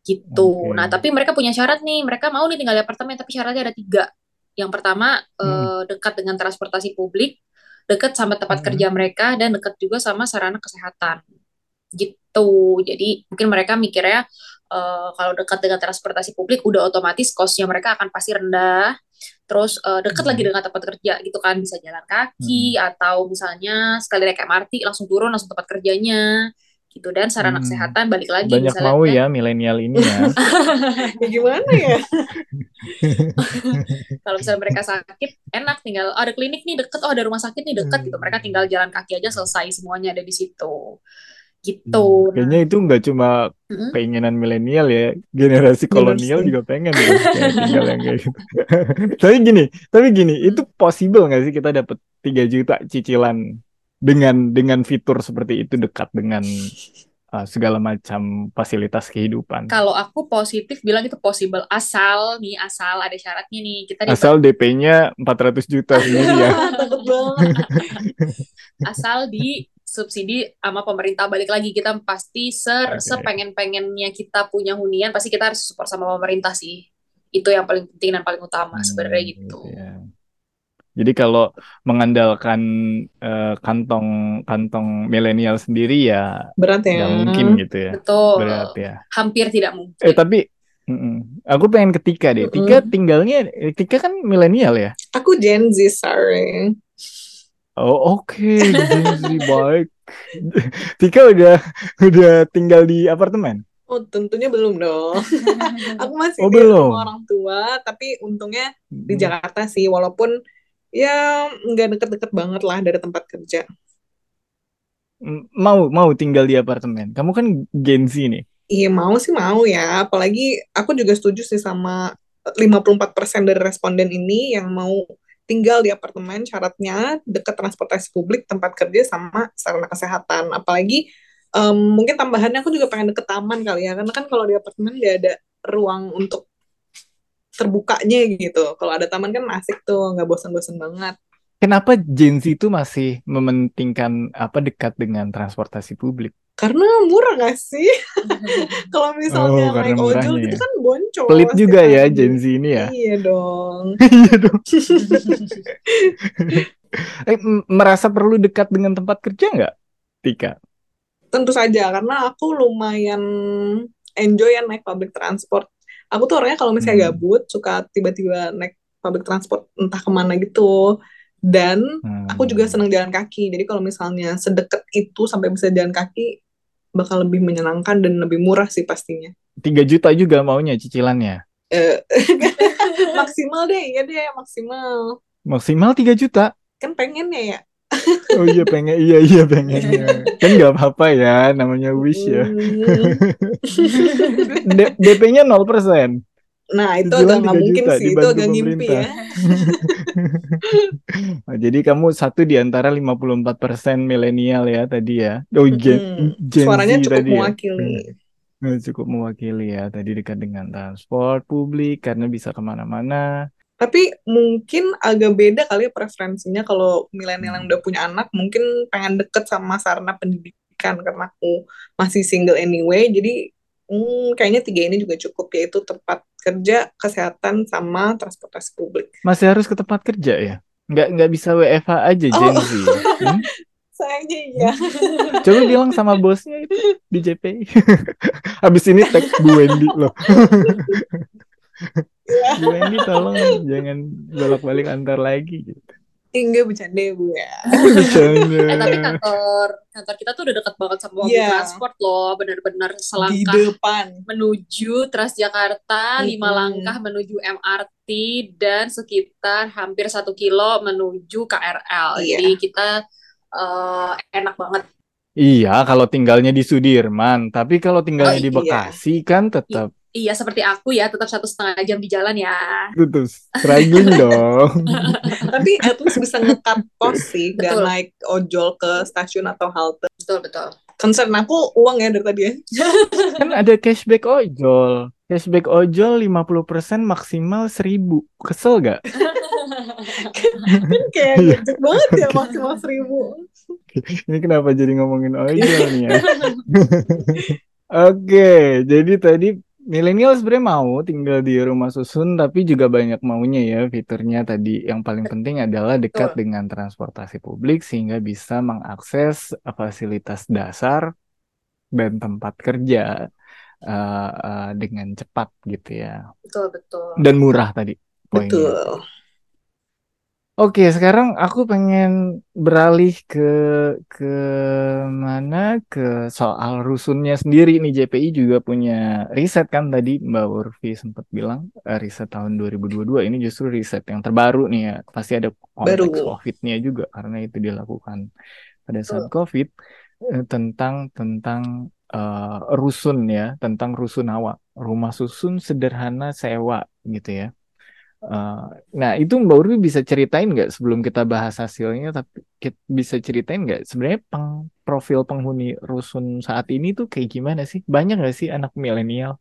gitu. 0.04 0.42
Oke. 0.60 0.74
Nah, 0.76 0.86
tapi 0.92 1.08
mereka 1.16 1.32
punya 1.32 1.50
syarat 1.56 1.80
nih. 1.80 2.04
Mereka 2.04 2.28
mau 2.28 2.44
nih 2.48 2.58
tinggal 2.60 2.76
di 2.76 2.82
apartemen, 2.84 3.16
tapi 3.16 3.30
syaratnya 3.32 3.62
ada 3.70 3.74
tiga. 3.74 4.04
Yang 4.54 4.70
pertama, 4.74 5.18
eh, 5.40 5.80
dekat 5.90 6.12
dengan 6.20 6.36
transportasi 6.36 6.92
publik, 6.98 7.40
dekat 7.88 8.12
sama 8.14 8.36
tempat 8.36 8.60
Mm-mm. 8.60 8.66
kerja 8.66 8.86
mereka, 8.92 9.26
dan 9.40 9.56
dekat 9.56 9.74
juga 9.80 9.96
sama 10.00 10.28
sarana 10.28 10.60
kesehatan. 10.60 11.24
Gitu. 11.94 12.48
Jadi, 12.84 13.24
mungkin 13.30 13.48
mereka 13.52 13.74
mikirnya, 13.80 14.28
eh, 14.74 15.08
kalau 15.14 15.32
dekat 15.38 15.58
dengan 15.62 15.78
transportasi 15.78 16.34
publik, 16.34 16.66
udah 16.66 16.90
otomatis 16.90 17.30
cost-nya 17.30 17.70
mereka 17.70 17.94
akan 17.94 18.10
pasti 18.10 18.34
rendah. 18.34 18.98
Terus, 19.46 19.78
eh, 19.80 20.00
dekat 20.04 20.24
lagi 20.26 20.42
Mm-mm. 20.42 20.48
dengan 20.50 20.62
tempat 20.66 20.82
kerja, 20.90 21.12
gitu 21.22 21.38
kan. 21.38 21.54
Bisa 21.62 21.78
jalan 21.80 22.02
kaki, 22.08 22.76
atau 22.80 23.30
misalnya 23.30 24.02
sekali 24.02 24.26
naik 24.28 24.40
MRT, 24.42 24.82
langsung 24.84 25.06
turun, 25.06 25.30
langsung 25.32 25.48
tempat 25.52 25.66
kerjanya. 25.70 26.50
Gitu. 26.94 27.10
Dan 27.10 27.26
sarana 27.26 27.58
Hmm. 27.58 27.66
kesehatan, 27.66 28.06
balik 28.06 28.30
lagi, 28.30 28.54
Banyak 28.54 28.70
misalnya 28.70 28.94
mau 28.94 29.02
ya 29.02 29.26
milenial 29.26 29.82
ini 29.82 29.98
ya. 29.98 30.30
Ya 31.22 31.26
gimana 31.26 31.70
ya? 31.74 31.98
Kalau 34.24 34.36
misalnya 34.38 34.60
mereka 34.62 34.80
sakit, 34.86 35.30
enak 35.50 35.82
tinggal 35.82 36.14
oh, 36.14 36.22
ada 36.22 36.30
klinik 36.30 36.62
nih 36.62 36.78
deket, 36.78 37.02
oh 37.02 37.10
ada 37.10 37.26
rumah 37.26 37.42
sakit 37.42 37.66
nih 37.66 37.82
deket 37.82 38.00
gitu. 38.06 38.16
Mereka 38.16 38.38
Hmm. 38.38 38.46
tinggal 38.46 38.64
jalan 38.70 38.90
kaki 38.94 39.18
aja 39.18 39.34
selesai 39.34 39.74
semuanya 39.74 40.14
ada 40.14 40.22
di 40.22 40.30
situ. 40.30 41.02
Gitu. 41.64 41.88
Hmm. 41.88 42.28
Nah, 42.28 42.32
Kayaknya 42.36 42.58
itu 42.68 42.76
nggak 42.76 43.02
cuma 43.08 43.28
mm-mm. 43.72 43.90
keinginan 43.96 44.36
milenial 44.36 44.86
ya, 44.92 45.16
generasi 45.32 45.88
kolonial 45.88 46.44
juga 46.44 46.60
pengen 46.60 46.92
kayak 47.00 47.56
tinggal 47.56 47.84
yang 47.88 48.00
kayak 48.04 48.18
gitu. 48.20 48.38
Tapi 49.24 49.34
gini, 49.40 49.64
tapi 49.88 50.06
gini, 50.12 50.34
itu 50.44 50.60
Hmm. 50.60 50.72
possible 50.76 51.24
nggak 51.24 51.42
sih 51.48 51.52
kita 51.56 51.72
dapat 51.72 51.96
3 52.20 52.44
juta 52.52 52.74
cicilan 52.84 53.56
dengan 53.96 54.52
dengan 54.52 54.84
fitur 54.84 55.24
seperti 55.24 55.64
itu 55.64 55.80
dekat 55.80 56.12
dengan 56.12 56.44
uh, 57.32 57.46
segala 57.48 57.80
macam 57.80 58.52
fasilitas 58.52 59.08
kehidupan. 59.08 59.66
Kalau 59.72 59.96
aku 59.96 60.28
positif 60.28 60.84
bilang 60.84 61.08
itu 61.08 61.16
possible 61.16 61.64
asal 61.72 62.36
nih 62.44 62.60
asal 62.60 63.00
ada 63.00 63.16
syaratnya 63.16 63.60
nih 63.64 63.78
kita 63.88 64.00
Asal 64.12 64.36
DP-nya 64.44 65.16
400 65.16 65.64
juta 65.64 65.96
sendiri 65.96 66.32
ya. 66.44 66.50
Takut 66.76 67.00
banget. 67.08 67.56
asal 68.84 69.32
di 69.32 69.72
subsidi 69.94 70.36
sama 70.58 70.82
pemerintah 70.82 71.30
balik 71.30 71.50
lagi 71.54 71.70
kita 71.70 71.90
pasti 72.02 72.50
ser 72.50 72.98
Oke. 72.98 73.02
sepengen-pengennya 73.08 74.10
kita 74.10 74.50
punya 74.52 74.74
hunian 74.74 75.14
pasti 75.14 75.30
kita 75.30 75.54
harus 75.54 75.62
support 75.62 75.86
sama 75.86 76.10
pemerintah 76.18 76.52
sih 76.58 76.82
itu 77.30 77.48
yang 77.50 77.66
paling 77.66 77.86
penting 77.90 78.10
dan 78.14 78.22
paling 78.26 78.42
utama 78.42 78.78
sebenarnya 78.82 79.22
Hmm, 79.22 79.30
gitu 79.30 79.58
gitu 79.58 79.58
ya. 79.70 79.90
Jadi 80.94 81.10
kalau 81.10 81.50
mengandalkan 81.82 82.60
eh, 83.18 83.54
kantong 83.58 84.06
kantong 84.46 85.10
milenial 85.10 85.58
sendiri 85.58 86.06
ya 86.06 86.54
Berat 86.54 86.86
nggak 86.86 87.10
ya. 87.10 87.18
mungkin 87.18 87.46
gitu 87.58 87.76
ya. 87.90 87.92
betul 87.98 88.38
Berat 88.38 88.70
ya. 88.78 88.92
hampir 89.18 89.46
tidak 89.50 89.72
mungkin 89.74 89.98
Eh 89.98 90.14
tapi 90.14 90.46
mm-mm. 90.86 91.42
aku 91.42 91.64
pengen 91.72 91.90
ke 91.96 92.00
Tika 92.02 92.30
deh. 92.36 92.46
Tika 92.46 92.78
tinggalnya 92.86 93.50
Tika 93.74 93.96
kan 93.98 94.12
milenial 94.22 94.74
ya. 94.78 94.90
Aku 95.14 95.34
Gen 95.38 95.70
Z, 95.74 95.98
sorry. 95.98 96.74
Oh 97.76 97.96
oke, 98.14 98.36
Gen 98.88 99.08
Z 99.18 99.22
baik. 99.50 99.86
Tika 101.00 101.20
udah 101.32 101.56
udah 102.02 102.32
tinggal 102.54 102.82
di 102.86 103.06
apartemen. 103.10 103.66
Oh, 103.84 104.00
tentunya 104.08 104.48
belum 104.48 104.80
dong. 104.80 105.20
Aku 106.02 106.14
masih 106.16 106.44
Oh, 106.44 106.48
di 106.48 106.56
belum. 106.56 106.72
rumah 106.72 107.04
orang 107.04 107.20
tua, 107.28 107.78
tapi 107.84 108.16
untungnya 108.24 108.72
di. 108.90 109.14
Jakarta 109.20 109.68
sih, 109.68 109.84
walaupun 109.92 110.40
ya 110.94 111.48
nggak 111.52 111.88
deket-deket 111.98 112.30
banget 112.32 112.62
lah 112.64 112.78
dari 112.80 112.98
tempat 113.02 113.24
kerja. 113.28 113.68
Mau 115.64 115.78
mau 115.96 116.10
tinggal 116.20 116.44
di 116.50 116.54
apartemen. 116.62 117.06
Kamu 117.16 117.30
kan 117.38 117.46
Gen 117.86 118.02
Z 118.12 118.14
nih. 118.32 118.44
Iya 118.72 118.88
mau 118.88 119.14
sih 119.20 119.32
mau 119.40 119.60
ya, 119.68 119.80
apalagi 120.08 120.56
aku 120.72 120.90
juga 120.96 121.12
setuju 121.12 121.42
sih 121.44 121.60
sama 121.60 122.16
54% 122.56 123.42
dari 123.48 123.60
responden 123.60 124.08
ini 124.08 124.56
yang 124.56 124.72
mau 124.72 125.04
tinggal 125.44 125.84
di 125.84 125.92
apartemen 125.92 126.44
syaratnya 126.44 127.20
dekat 127.24 127.54
transportasi 127.56 128.10
publik, 128.12 128.48
tempat 128.48 128.72
kerja 128.76 129.04
sama 129.04 129.48
sarana 129.56 129.88
kesehatan. 129.88 130.52
Apalagi 130.52 131.08
em, 131.52 131.78
mungkin 131.94 132.16
tambahannya 132.16 132.60
aku 132.64 132.72
juga 132.72 132.88
pengen 132.88 133.12
deket 133.12 133.28
taman 133.28 133.60
kali 133.62 133.86
ya, 133.88 133.92
karena 133.96 134.12
kan 134.12 134.24
kalau 134.28 134.44
di 134.48 134.54
apartemen 134.56 134.96
nggak 134.96 135.14
ada 135.24 135.32
ruang 135.64 136.12
untuk 136.12 136.48
terbukanya 137.54 138.20
gitu. 138.34 138.74
Kalau 138.74 138.92
ada 138.92 139.06
taman 139.06 139.30
kan 139.30 139.46
asik 139.56 139.86
tuh, 139.86 140.12
nggak 140.18 140.26
bosan-bosan 140.26 140.76
banget. 140.76 141.14
Kenapa 141.62 141.96
Gen 141.96 142.42
Z 142.42 142.60
itu 142.60 142.66
masih 142.68 143.24
mementingkan 143.24 144.34
apa 144.34 144.60
dekat 144.60 144.98
dengan 145.00 145.30
transportasi 145.32 145.96
publik? 145.96 146.34
Karena 146.54 146.86
murah 147.10 147.34
nggak 147.34 147.56
sih? 147.58 147.90
Kalau 148.94 149.10
misalnya 149.18 149.74
Oh, 149.74 149.74
naik 149.74 149.98
ojol 149.98 150.34
gitu 150.38 150.54
ya. 150.54 150.60
kan 150.62 150.70
boncos. 150.78 151.28
Pelit 151.28 151.50
juga 151.58 151.80
tiap 151.82 151.94
ya. 151.94 152.02
Gen 152.14 152.34
Z 152.38 152.44
ini 152.46 152.68
ya. 152.72 152.86
Iya 152.94 153.14
dong. 153.20 153.84
Iya 154.14 154.34
dong. 154.38 154.60
Eh, 157.26 157.34
merasa 157.66 158.06
perlu 158.06 158.38
dekat 158.38 158.70
dengan 158.70 158.94
tempat 158.94 159.18
kerja 159.18 159.50
nggak, 159.50 159.74
Tika? 160.22 160.62
Tentu 161.26 161.50
saja, 161.50 161.90
karena 161.90 162.30
aku 162.30 162.54
lumayan 162.54 163.18
enjoy 164.14 164.54
ya 164.54 164.62
naik 164.62 164.86
public 164.86 165.10
transport. 165.10 165.66
Aku 166.06 166.30
tuh 166.30 166.38
orangnya 166.38 166.54
kalau 166.54 166.70
misalnya 166.70 167.10
Hmm. 167.10 167.18
gabut, 167.18 167.42
suka 167.50 167.82
tiba-tiba 167.90 168.54
naik 168.54 168.78
public 169.02 169.26
transport 169.26 169.66
entah 169.74 169.98
ke 169.98 170.10
mana 170.14 170.38
gitu. 170.38 171.02
Dan 171.42 171.82
aku 172.30 172.46
juga 172.46 172.70
Hmm. 172.70 172.72
seneng 172.78 172.88
jalan 172.94 173.10
kaki. 173.10 173.50
Jadi 173.50 173.64
kalau 173.66 173.82
misalnya 173.82 174.38
sedekat 174.38 174.86
itu 174.94 175.26
sampai 175.26 175.50
bisa 175.50 175.74
jalan 175.74 175.90
kaki, 175.90 176.43
bakal 176.94 177.26
lebih 177.26 177.42
menyenangkan 177.42 178.00
dan 178.00 178.22
lebih 178.22 178.38
murah 178.38 178.70
sih 178.70 178.86
pastinya. 178.86 179.34
3 179.60 179.82
juta 179.82 180.14
juga 180.14 180.40
maunya 180.46 180.78
cicilannya. 180.78 181.42
Eh, 181.74 181.98
maksimal 183.18 183.66
deh, 183.66 183.84
iya 183.92 184.02
deh, 184.06 184.30
maksimal. 184.38 185.18
Maksimal 185.42 185.90
3 185.92 186.14
juta. 186.14 186.54
Kan 186.78 186.94
pengennya 186.94 187.42
ya. 187.42 187.58
Oh 188.34 188.46
iya 188.46 188.66
pengen, 188.66 188.98
iya 188.98 189.18
iya 189.22 189.42
pengennya. 189.46 190.26
Kan 190.42 190.58
nggak 190.58 190.72
apa-apa 190.74 191.06
ya, 191.14 191.36
namanya 191.54 191.94
wish 191.94 192.26
ya. 192.26 192.46
D- 194.78 194.94
DP-nya 194.98 195.46
0%. 195.46 196.18
Nah, 196.72 196.96
itu 196.96 197.12
agak 197.12 197.44
nggak 197.44 197.56
3 197.60 197.60
mungkin 197.60 197.84
sih. 197.92 198.08
Itu 198.16 198.26
agak 198.32 198.48
ngimpi 198.48 198.86
ya. 198.88 199.04
Nah, 201.46 201.56
jadi 201.64 201.78
kamu 201.84 202.06
satu 202.16 202.40
di 202.48 202.56
antara 202.60 202.88
54% 202.92 203.98
milenial 204.10 204.64
ya 204.68 204.82
tadi 204.88 205.12
ya. 205.24 205.34
Oh, 205.56 205.68
Gen, 205.68 206.00
Mm-mm. 206.00 206.28
Gen 206.40 206.66
Suaranya 206.66 206.88
Z 206.88 207.00
cukup 207.04 207.12
tadi 207.12 207.30
ya. 207.30 207.36
mewakili. 207.38 207.92
Nah, 208.62 208.74
cukup 208.86 209.06
mewakili 209.12 209.66
ya. 209.76 209.84
Tadi 209.94 210.10
dekat 210.18 210.36
dengan 210.40 210.64
transport 210.72 211.40
publik 211.50 211.96
karena 212.06 212.24
bisa 212.34 212.48
ke 212.56 212.62
mana-mana. 212.64 213.48
Tapi 213.74 214.14
mungkin 214.24 214.94
agak 215.02 215.32
beda 215.34 215.62
kali 215.66 215.90
ya 215.90 215.92
preferensinya 215.92 216.62
kalau 216.62 217.10
milenial 217.10 217.58
yang 217.58 217.66
Hmm. 217.66 217.68
udah 217.68 217.80
punya 217.82 218.00
anak 218.06 218.30
mungkin 218.30 218.62
pengen 218.88 219.18
deket 219.20 219.50
sama 219.50 219.82
sarana 219.82 220.14
pendidikan 220.14 220.94
karena 221.02 221.26
aku 221.28 221.66
masih 221.98 222.22
single 222.24 222.56
anyway. 222.58 223.10
Jadi 223.10 223.50
Hmm, 223.84 224.32
kayaknya 224.32 224.64
tiga 224.64 224.88
ini 224.88 224.96
juga 224.96 225.12
cukup 225.20 225.52
yaitu 225.60 225.76
tempat 225.84 226.24
kerja, 226.44 226.92
kesehatan, 227.00 227.64
sama 227.64 228.12
transportasi 228.20 228.76
publik. 228.76 229.08
Masih 229.24 229.48
harus 229.48 229.64
ke 229.64 229.72
tempat 229.72 230.04
kerja 230.04 230.34
ya? 230.36 230.56
Nggak 230.84 231.08
nggak 231.16 231.30
bisa 231.32 231.56
WFH 231.56 231.90
aja 231.90 232.26
Oh. 232.28 232.38
Gen 232.38 232.54
Z. 232.60 232.70
Hmm? 233.24 233.40
Sayangnya 233.94 234.38
iya. 234.50 234.70
Coba 235.46 235.60
bilang 235.70 235.90
sama 235.94 236.18
bosnya 236.18 236.66
itu 236.66 236.98
di 237.06 237.18
JPI. 237.22 237.62
Habis 238.58 238.84
ini 238.90 239.06
tag 239.06 239.22
Bu 239.38 239.54
Wendy 239.54 239.86
loh. 239.94 240.10
Iya. 242.26 242.50
Bu 242.60 242.66
Wendy 242.74 242.98
tolong 243.06 243.38
jangan 243.70 243.98
bolak-balik 244.34 244.86
antar 244.90 245.18
lagi 245.22 245.62
gitu. 245.70 245.92
Enggak 246.34 246.66
bercanda 246.66 246.98
ya, 246.98 247.12
Bu 247.14 247.26
ya. 247.30 247.54
Bercanda. 247.62 248.58
Eh 248.66 248.76
tapi 248.76 248.96
kantor 248.98 249.68
kantor 249.88 250.14
kita 250.18 250.30
tuh 250.34 250.42
udah 250.50 250.54
deket 250.58 250.74
banget 250.74 250.98
sama 250.98 251.14
mobil 251.14 251.30
Iya. 251.30 251.46
transport 251.48 251.94
loh, 252.02 252.30
bener-bener 252.34 252.90
Di 252.90 253.04
selangkah 253.06 253.54
depan. 253.54 254.04
menuju 254.26 254.94
Transjakarta, 255.08 256.26
lima 256.26 256.50
Mm-mm. 256.50 256.58
langkah 256.58 256.96
menuju 256.98 257.36
MRT 257.38 258.08
dan 258.58 258.90
sekitar 258.90 259.70
hampir 259.70 260.10
satu 260.10 260.34
kilo 260.34 260.82
menuju 260.82 261.46
KRL. 261.46 262.18
Iya. 262.18 262.42
Jadi 262.42 262.50
kita 262.58 262.86
eh, 263.54 264.12
enak 264.34 264.58
banget. 264.58 264.82
Iya, 265.34 265.82
kalau 265.82 266.06
tinggalnya 266.06 266.50
di 266.50 266.62
Sudirman, 266.62 267.50
tapi 267.50 267.78
kalau 267.78 268.02
tinggalnya 268.02 268.38
Oh, 268.38 268.42
di 268.42 268.50
iya. 268.50 268.58
Bekasi 268.58 269.22
kan 269.22 269.50
tetap 269.50 269.94
Iya 270.14 270.30
seperti 270.30 270.62
aku 270.62 270.94
ya, 270.94 271.10
tetap 271.10 271.26
satu 271.26 271.42
setengah 271.42 271.74
jam 271.82 271.98
di 271.98 272.06
jalan 272.06 272.38
ya. 272.38 272.54
tetap 272.94 273.26
struggling 273.26 274.14
dong. 274.22 274.86
Tapi 275.44 275.74
at 275.82 275.98
least 275.98 276.22
bisa 276.22 276.38
ngekat 276.38 276.86
pos 276.94 277.18
sih, 277.28 277.50
gak 277.52 277.74
Betul. 277.74 277.82
naik 277.82 278.08
ojol 278.24 278.78
ke 278.78 279.02
stasiun 279.04 279.42
atau 279.44 279.74
halte. 279.74 280.06
Betul 280.14 280.38
betul. 280.38 280.70
Concern 280.94 281.34
aku 281.34 281.74
uang 281.74 281.98
ya 281.98 282.14
dari 282.14 282.22
tadi 282.22 282.40
ya. 282.46 282.52
Kan 283.42 283.50
ada 283.50 283.74
cashback 283.74 284.22
ojol. 284.22 285.10
Cashback 285.26 285.66
ojol 285.66 286.22
50% 286.22 286.62
maksimal 287.02 287.66
1000. 287.66 287.98
Kesel 288.38 288.74
gak? 288.80 289.00
Kayak 291.10 291.36
Iya. 291.42 291.56
gede 291.58 291.74
banget 291.76 292.08
ya 292.14 292.28
maksimal 292.30 292.78
seribu. 292.78 293.34
Ini 293.98 294.38
kenapa 294.38 294.70
jadi 294.70 294.94
ngomongin 294.94 295.34
ojol 295.34 295.58
nih 295.90 296.02
ya? 296.06 296.10
Oke, 297.90 298.52
jadi 298.86 299.12
tadi 299.18 299.48
milenial 299.92 300.32
sebenarnya 300.38 300.64
mau 300.74 300.90
tinggal 301.08 301.38
di 301.48 301.52
rumah 301.68 301.90
susun, 301.96 302.28
tapi 302.40 302.58
juga 302.70 302.86
banyak 302.96 303.20
maunya 303.28 303.60
ya 303.72 303.78
fiturnya 303.94 304.38
tadi. 304.50 304.70
Yang 304.90 305.00
paling 305.06 305.26
penting 305.32 305.56
adalah 305.66 305.94
dekat 306.00 306.30
Betul. 306.32 306.40
dengan 306.40 306.64
transportasi 306.72 307.36
publik 307.44 307.78
sehingga 307.84 308.16
bisa 308.20 308.54
mengakses 308.64 309.36
fasilitas 309.78 310.40
dasar 310.48 311.02
dan 311.98 312.12
tempat 312.22 312.54
kerja 312.66 313.00
eh, 313.88 314.30
eh, 314.46 314.70
dengan 314.80 315.06
cepat 315.20 315.48
gitu 315.72 315.90
ya. 316.02 316.12
Betul 316.44 316.66
betul. 316.74 317.12
Dan 317.24 317.34
murah 317.42 317.68
tadi 317.76 317.92
poinnya. 318.32 318.74
Betul. 318.74 319.13
Oke, 320.54 320.86
sekarang 320.94 321.34
aku 321.34 321.66
pengen 321.66 322.38
beralih 322.54 323.10
ke 323.26 323.42
ke 324.06 324.24
mana 325.10 325.82
ke 325.90 326.30
soal 326.30 326.86
rusunnya 326.86 327.34
sendiri 327.34 327.82
nih. 327.82 327.90
JPI 327.90 328.28
juga 328.30 328.56
punya 328.62 329.26
riset 329.34 329.66
kan 329.66 329.90
tadi 329.90 330.22
Mbak 330.22 330.46
Urfi 330.46 330.94
sempat 330.94 331.26
bilang 331.34 331.74
eh, 331.82 331.98
riset 331.98 332.30
tahun 332.30 332.54
2022 332.54 333.26
ini 333.26 333.36
justru 333.42 333.66
riset 333.66 334.06
yang 334.06 334.22
terbaru 334.22 334.70
nih 334.70 334.80
ya. 334.86 334.94
Pasti 335.10 335.32
ada 335.42 335.50
konteks. 335.74 336.22
COVID-nya 336.22 336.74
juga 336.86 337.04
karena 337.10 337.36
itu 337.42 337.56
dilakukan 337.58 338.18
pada 338.86 339.00
saat. 339.02 339.26
COVID 339.34 339.66
eh, 340.38 340.44
tentang 340.46 340.94
tentang 341.18 341.90
eh, 342.14 342.58
rusun 342.78 343.18
ya, 343.26 343.58
tentang 343.58 343.90
rusunawa, 343.98 344.54
rumah 344.78 345.10
susun 345.10 345.58
sederhana 345.58 346.30
sewa 346.30 346.86
gitu 347.02 347.30
ya. 347.42 347.46
Eh, 348.24 348.56
nah, 349.00 349.12
itu 349.22 349.34
Mbak 349.44 349.56
Urwi 349.60 349.76
bisa 349.86 350.00
ceritain 350.10 350.48
nggak 350.54 350.68
sebelum 350.74 351.00
kita 351.06 351.20
bahas 351.32 351.54
hasilnya, 351.62 352.08
tapi 352.16 352.38
kita 352.62 352.78
bisa 352.98 353.16
ceritain 353.26 353.60
nggak 353.66 353.80
sebenarnya 353.88 354.20
peng- 354.32 354.64
profil 354.86 355.20
penghuni 355.28 355.64
rusun 355.90 356.24
saat 356.48 356.66
ini 356.76 356.86
tuh 356.98 357.06
kayak 357.12 357.28
gimana 357.34 357.62
sih? 357.70 357.80
Banyak 357.94 358.14
nggak 358.20 358.34
sih 358.40 358.48
anak 358.56 358.72
milenial? 358.84 359.32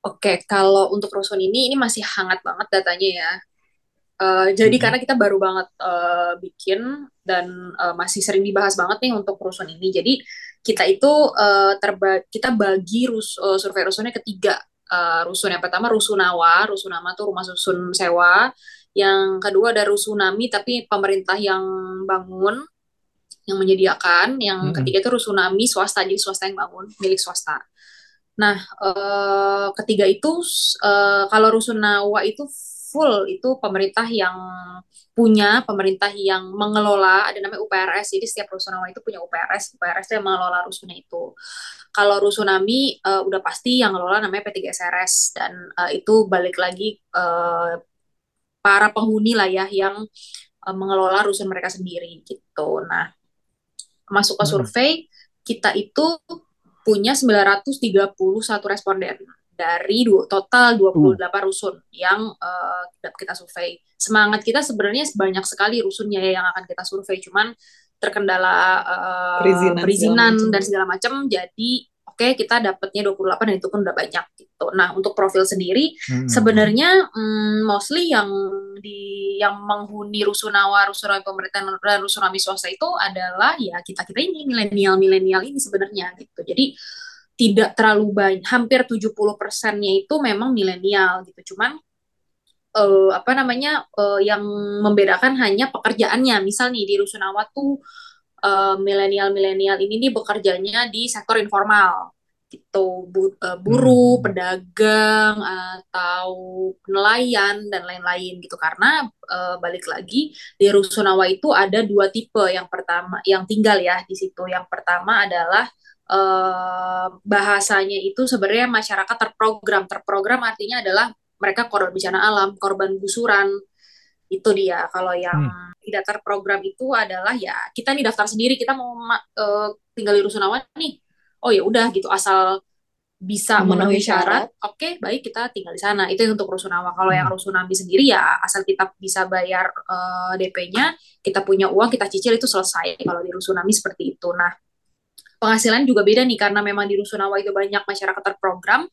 Oke, 0.00 0.40
kalau 0.48 0.88
untuk 0.96 1.12
rusun 1.12 1.36
ini 1.44 1.68
ini 1.68 1.76
masih 1.76 2.00
hangat 2.00 2.40
banget 2.40 2.66
datanya 2.72 3.08
ya. 3.20 3.30
Eh, 4.20 4.48
jadi 4.56 4.76
Mhm. 4.76 4.82
karena 4.82 4.98
kita 5.02 5.14
baru 5.16 5.36
banget 5.40 5.68
eh, 5.80 6.32
bikin 6.44 6.80
dan 7.24 7.46
eh, 7.76 7.94
masih 7.96 8.20
sering 8.24 8.44
dibahas 8.44 8.74
banget 8.80 8.98
nih 9.04 9.12
untuk 9.16 9.36
rusun 9.40 9.68
ini. 9.72 9.88
Jadi 9.92 10.12
kita 10.64 10.84
itu 10.88 11.12
eh, 11.36 11.72
terba 11.82 12.20
kita 12.32 12.48
bagi 12.56 13.08
rus 13.12 13.36
eh, 13.40 13.58
survei 13.60 13.84
rusunnya 13.88 14.12
ketiga 14.16 14.60
eh, 14.90 15.22
rusun. 15.26 15.54
Yang 15.54 15.62
pertama 15.70 15.86
rusunawa, 15.90 16.66
rusunawa 16.70 17.14
tuh 17.18 17.30
rumah 17.30 17.44
susun 17.46 17.94
sewa. 17.94 18.50
Yang 18.94 19.38
kedua 19.38 19.70
ada 19.70 19.86
rusunami 19.86 20.50
tapi 20.50 20.84
pemerintah 20.90 21.38
yang 21.38 21.62
bangun, 22.04 22.66
yang 23.46 23.58
menyediakan. 23.58 24.42
Yang 24.42 24.60
Mm-mm. 24.70 24.76
ketiga 24.82 24.98
itu 25.06 25.10
rusunami 25.14 25.64
swasta, 25.70 26.02
jadi 26.02 26.18
swasta 26.18 26.50
yang 26.50 26.58
bangun, 26.58 26.90
milik 26.98 27.20
swasta. 27.22 27.62
Nah, 28.40 28.56
eh, 28.58 29.68
ketiga 29.78 30.06
itu 30.08 30.42
eh, 30.82 31.24
kalau 31.30 31.48
rusunawa 31.54 32.24
itu 32.26 32.44
full 32.90 33.26
itu 33.30 33.48
pemerintah 33.62 34.06
yang 34.10 34.36
punya, 35.16 35.62
pemerintah 35.68 36.10
yang 36.14 36.50
mengelola, 36.54 37.28
ada 37.28 37.38
namanya 37.42 37.60
UPRS. 37.62 38.14
Jadi 38.16 38.26
setiap 38.30 38.48
rusunawa 38.54 38.86
itu 38.92 39.00
punya 39.04 39.18
UPRS, 39.22 39.76
UPRS 39.76 40.06
itu 40.10 40.14
yang 40.18 40.26
mengelola 40.26 40.58
rusunnya 40.66 40.96
itu. 40.98 41.34
Kalau 41.90 42.16
rusunami 42.22 42.98
eh, 43.02 43.22
udah 43.28 43.40
pasti 43.42 43.82
yang 43.82 43.92
ngelola 43.94 44.22
namanya 44.22 44.42
P3SRS 44.50 45.14
dan 45.36 45.52
eh, 45.80 46.00
itu 46.02 46.26
balik 46.30 46.56
lagi 46.58 46.96
eh, 46.98 47.72
para 48.64 48.88
penghuni 48.92 49.32
lah 49.38 49.48
ya 49.48 49.66
yang 49.70 49.96
eh, 50.66 50.76
mengelola 50.76 51.24
rusun 51.28 51.48
mereka 51.50 51.68
sendiri 51.72 52.22
gitu. 52.26 52.84
Nah, 52.86 53.12
masuk 54.10 54.36
ke 54.40 54.44
Hmm. 54.44 54.50
survei 54.52 54.90
kita 55.46 55.72
itu 55.78 56.18
punya 56.84 57.12
931 57.14 58.66
responden 58.66 59.16
dari 59.60 60.08
du- 60.08 60.24
total 60.24 60.80
28 60.80 61.20
rusun 61.44 61.76
yang 61.92 62.32
eh, 62.32 62.84
kita 63.12 63.36
survei. 63.36 63.76
Semangat 64.00 64.40
kita 64.40 64.64
sebenarnya 64.64 65.04
banyak 65.12 65.44
sekali 65.44 65.84
rusunnya 65.84 66.24
ya 66.24 66.40
yang 66.40 66.46
akan 66.48 66.64
kita 66.64 66.82
survei, 66.88 67.20
cuman 67.20 67.52
terkendala 68.00 68.56
eh, 68.80 69.38
Perizinan 69.44 69.76
segala 69.76 69.84
perizinan 69.84 70.32
macam. 70.40 70.48
dan 70.48 70.62
segala 70.64 70.84
macam. 70.88 71.12
Jadi 71.28 71.70
oke 72.08 72.26
kita 72.36 72.56
dapatnya 72.60 73.02
28 73.12 73.48
dan 73.48 73.56
itu 73.60 73.68
pun 73.68 73.80
udah 73.84 73.92
banyak 73.92 74.24
gitu. 74.36 74.66
Nah, 74.72 74.92
untuk 74.92 75.12
profil 75.12 75.44
sendiri 75.44 75.92
Hmm. 76.08 76.24
sebenarnya 76.26 77.12
mm, 77.12 77.68
mostly 77.68 78.08
yang 78.08 78.28
di 78.80 79.36
yang 79.36 79.56
menghuni 79.56 80.20
rusunawa, 80.20 80.88
rusunawa 80.88 81.20
pemerintah 81.20 81.64
dan 81.64 82.00
rusunami 82.00 82.36
swasta 82.36 82.68
itu 82.68 82.84
adalah 82.96 83.56
ya 83.56 83.80
kita 83.80 84.04
kita 84.04 84.20
ini 84.20 84.44
milenial 84.44 84.96
milenial 84.96 85.40
ini 85.40 85.56
sebenarnya 85.56 86.12
gitu. 86.16 86.40
Jadi 86.44 86.76
tidak 87.40 87.70
terlalu 87.78 88.06
banyak, 88.20 88.44
hampir 88.52 88.80
70 88.92 89.34
persennya 89.40 89.92
itu 90.04 90.14
memang 90.28 90.50
milenial 90.58 91.24
gitu. 91.28 91.40
Cuman 91.56 91.72
eh, 92.76 93.10
apa 93.18 93.30
namanya 93.38 93.70
eh, 93.98 94.20
yang 94.28 94.42
membedakan 94.84 95.34
hanya 95.42 95.70
pekerjaannya. 95.74 96.36
Misal 96.46 96.70
nih 96.74 96.84
di 96.90 96.94
rusunawa 97.00 97.42
tuh 97.54 97.80
eh, 98.44 98.76
milenial-milenial 98.80 99.78
ini 99.82 99.94
nih 100.08 100.12
bekerjanya 100.16 100.88
di 100.92 101.06
sektor 101.10 101.36
informal 101.40 102.12
gitu 102.50 103.06
Bu- 103.14 103.38
eh, 103.38 103.58
buruh, 103.62 104.18
Hmm. 104.18 104.24
pedagang 104.26 105.36
atau 105.38 106.30
nelayan 106.90 107.56
dan 107.72 107.82
lain-lain 107.86 108.42
gitu 108.44 108.56
karena 108.58 109.06
eh, 109.30 109.56
balik 109.62 109.86
lagi 109.86 110.34
di 110.58 110.66
Rusunawa 110.70 111.24
itu 111.30 111.48
ada 111.54 111.80
dua 111.86 112.10
tipe 112.10 112.42
yang 112.50 112.66
pertama 112.66 113.22
yang 113.26 113.44
tinggal 113.50 113.78
ya 113.78 114.02
di 114.08 114.14
situ 114.18 114.42
yang 114.50 114.66
pertama 114.70 115.26
adalah 115.26 115.66
eh, 116.10 117.06
bahasanya 117.22 117.98
itu 118.02 118.26
sebenarnya 118.26 118.66
masyarakat 118.66 119.16
terprogram. 119.16 119.86
Terprogram 119.86 120.42
artinya 120.42 120.82
adalah 120.82 121.06
mereka 121.40 121.70
korban 121.70 121.94
bencana 121.94 122.18
alam 122.20 122.58
korban 122.58 122.98
gusuran. 122.98 123.48
Itu 124.30 124.50
dia. 124.54 124.86
Kalau 124.94 125.14
yang 125.14 125.38
Hmm. 125.40 125.70
tidak 125.80 126.02
terprogram 126.06 126.60
itu 126.62 126.92
adalah 126.94 127.34
ya 127.34 127.56
kita 127.72 127.94
nih 127.96 128.04
daftar 128.04 128.26
sendiri 128.28 128.54
kita 128.54 128.74
mau 128.76 128.94
ma- 128.94 129.22
eh, 129.34 129.68
tinggal 129.96 130.14
di 130.18 130.22
Rusunawa 130.22 130.60
nih. 130.76 130.98
Oh 131.42 131.50
ya 131.50 131.62
udah 131.64 131.88
gitu 131.90 132.06
asal 132.12 132.60
bisa 133.20 133.60
Memenuhi 133.60 134.00
syarat 134.00 134.48
oke 134.64 134.96
baik 134.96 135.20
kita 135.20 135.52
tinggal 135.52 135.76
di 135.76 135.80
sana. 135.80 136.08
Itu 136.08 136.24
yang 136.24 136.34
untuk 136.40 136.48
Rusunawa. 136.48 136.92
Kalau 136.96 137.12
yang 137.12 137.28
Hmm. 137.28 137.36
Rusunami 137.36 137.74
sendiri 137.76 138.04
ya 138.06 138.38
asal 138.40 138.62
kita 138.64 138.92
bisa 138.98 139.24
bayar 139.26 139.68
eh, 139.70 140.32
DP-nya 140.40 140.94
kita 141.20 141.44
punya 141.44 141.68
uang 141.68 141.90
kita 141.90 142.06
cicil 142.08 142.34
itu 142.36 142.48
selesai 142.48 142.96
kalau 143.02 143.20
di 143.20 143.30
Rusunami 143.30 143.72
seperti 143.72 144.16
itu. 144.16 144.30
Nah 144.32 144.50
penghasilan 145.40 145.88
juga 145.88 146.04
beda 146.04 146.22
nih 146.28 146.38
karena 146.38 146.60
memang 146.60 146.84
di 146.84 147.00
Rusunawa 147.00 147.40
itu 147.40 147.50
banyak 147.50 147.82
masyarakat 147.82 148.22
terprogram 148.22 148.84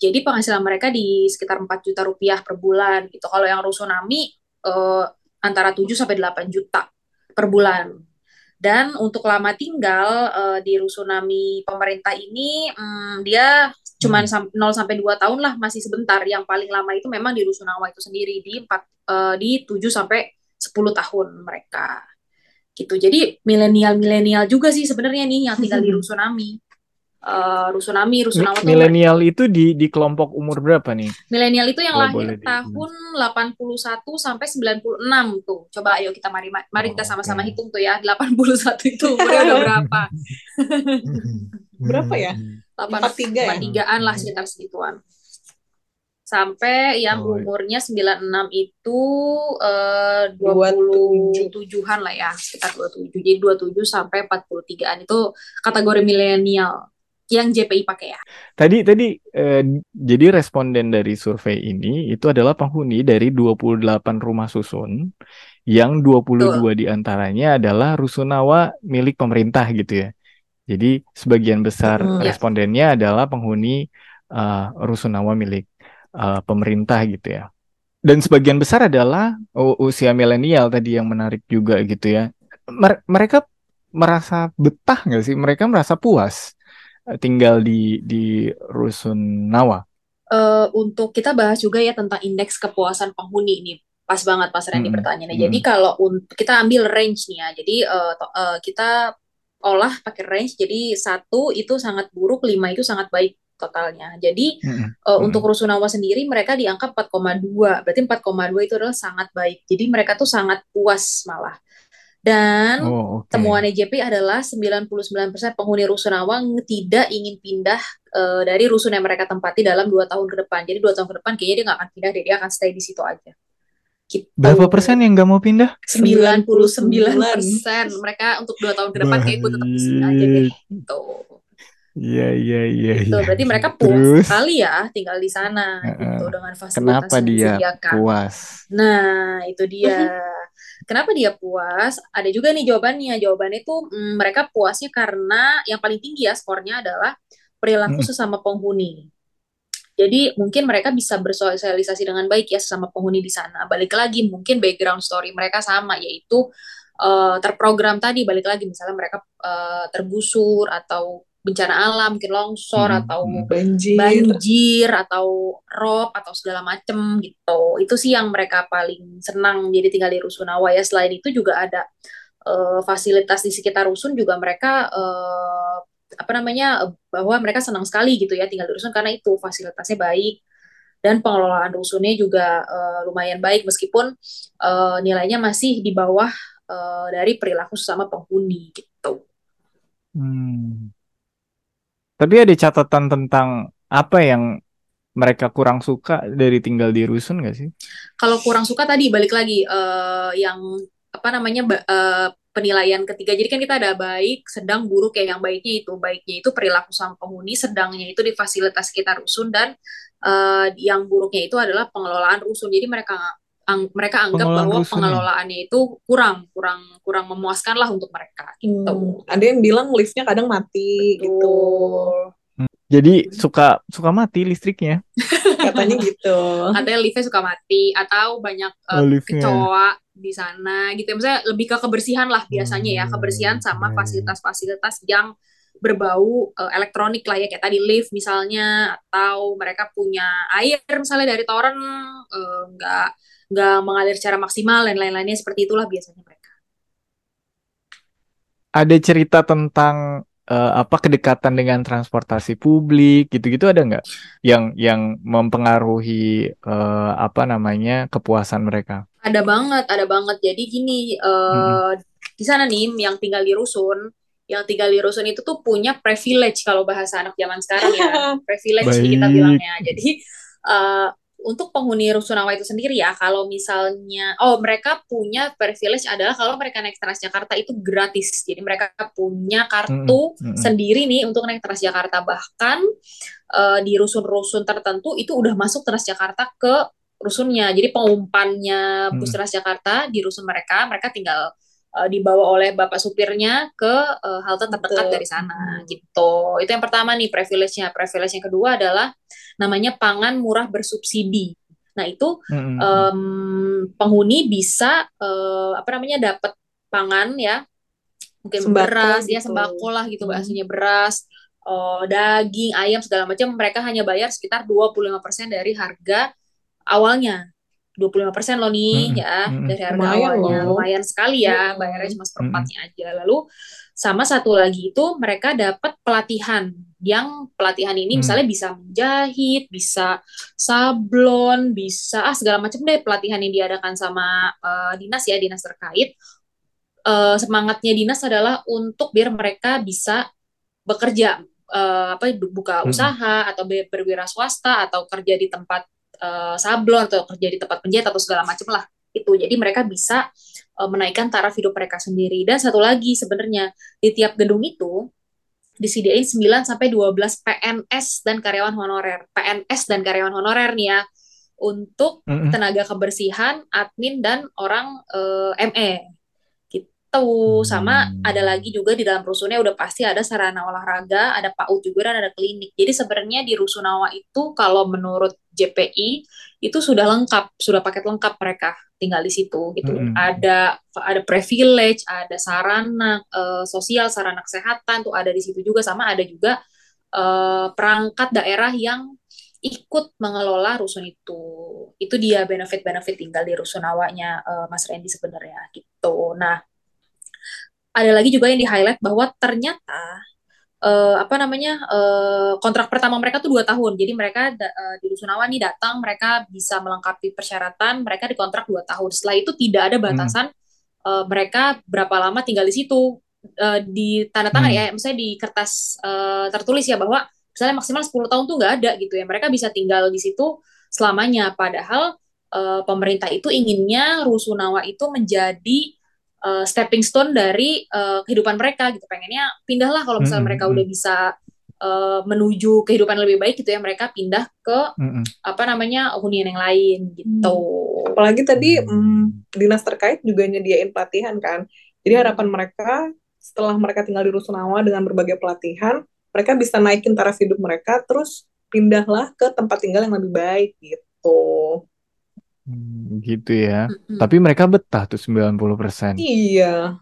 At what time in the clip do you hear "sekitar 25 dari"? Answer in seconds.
314.32-315.76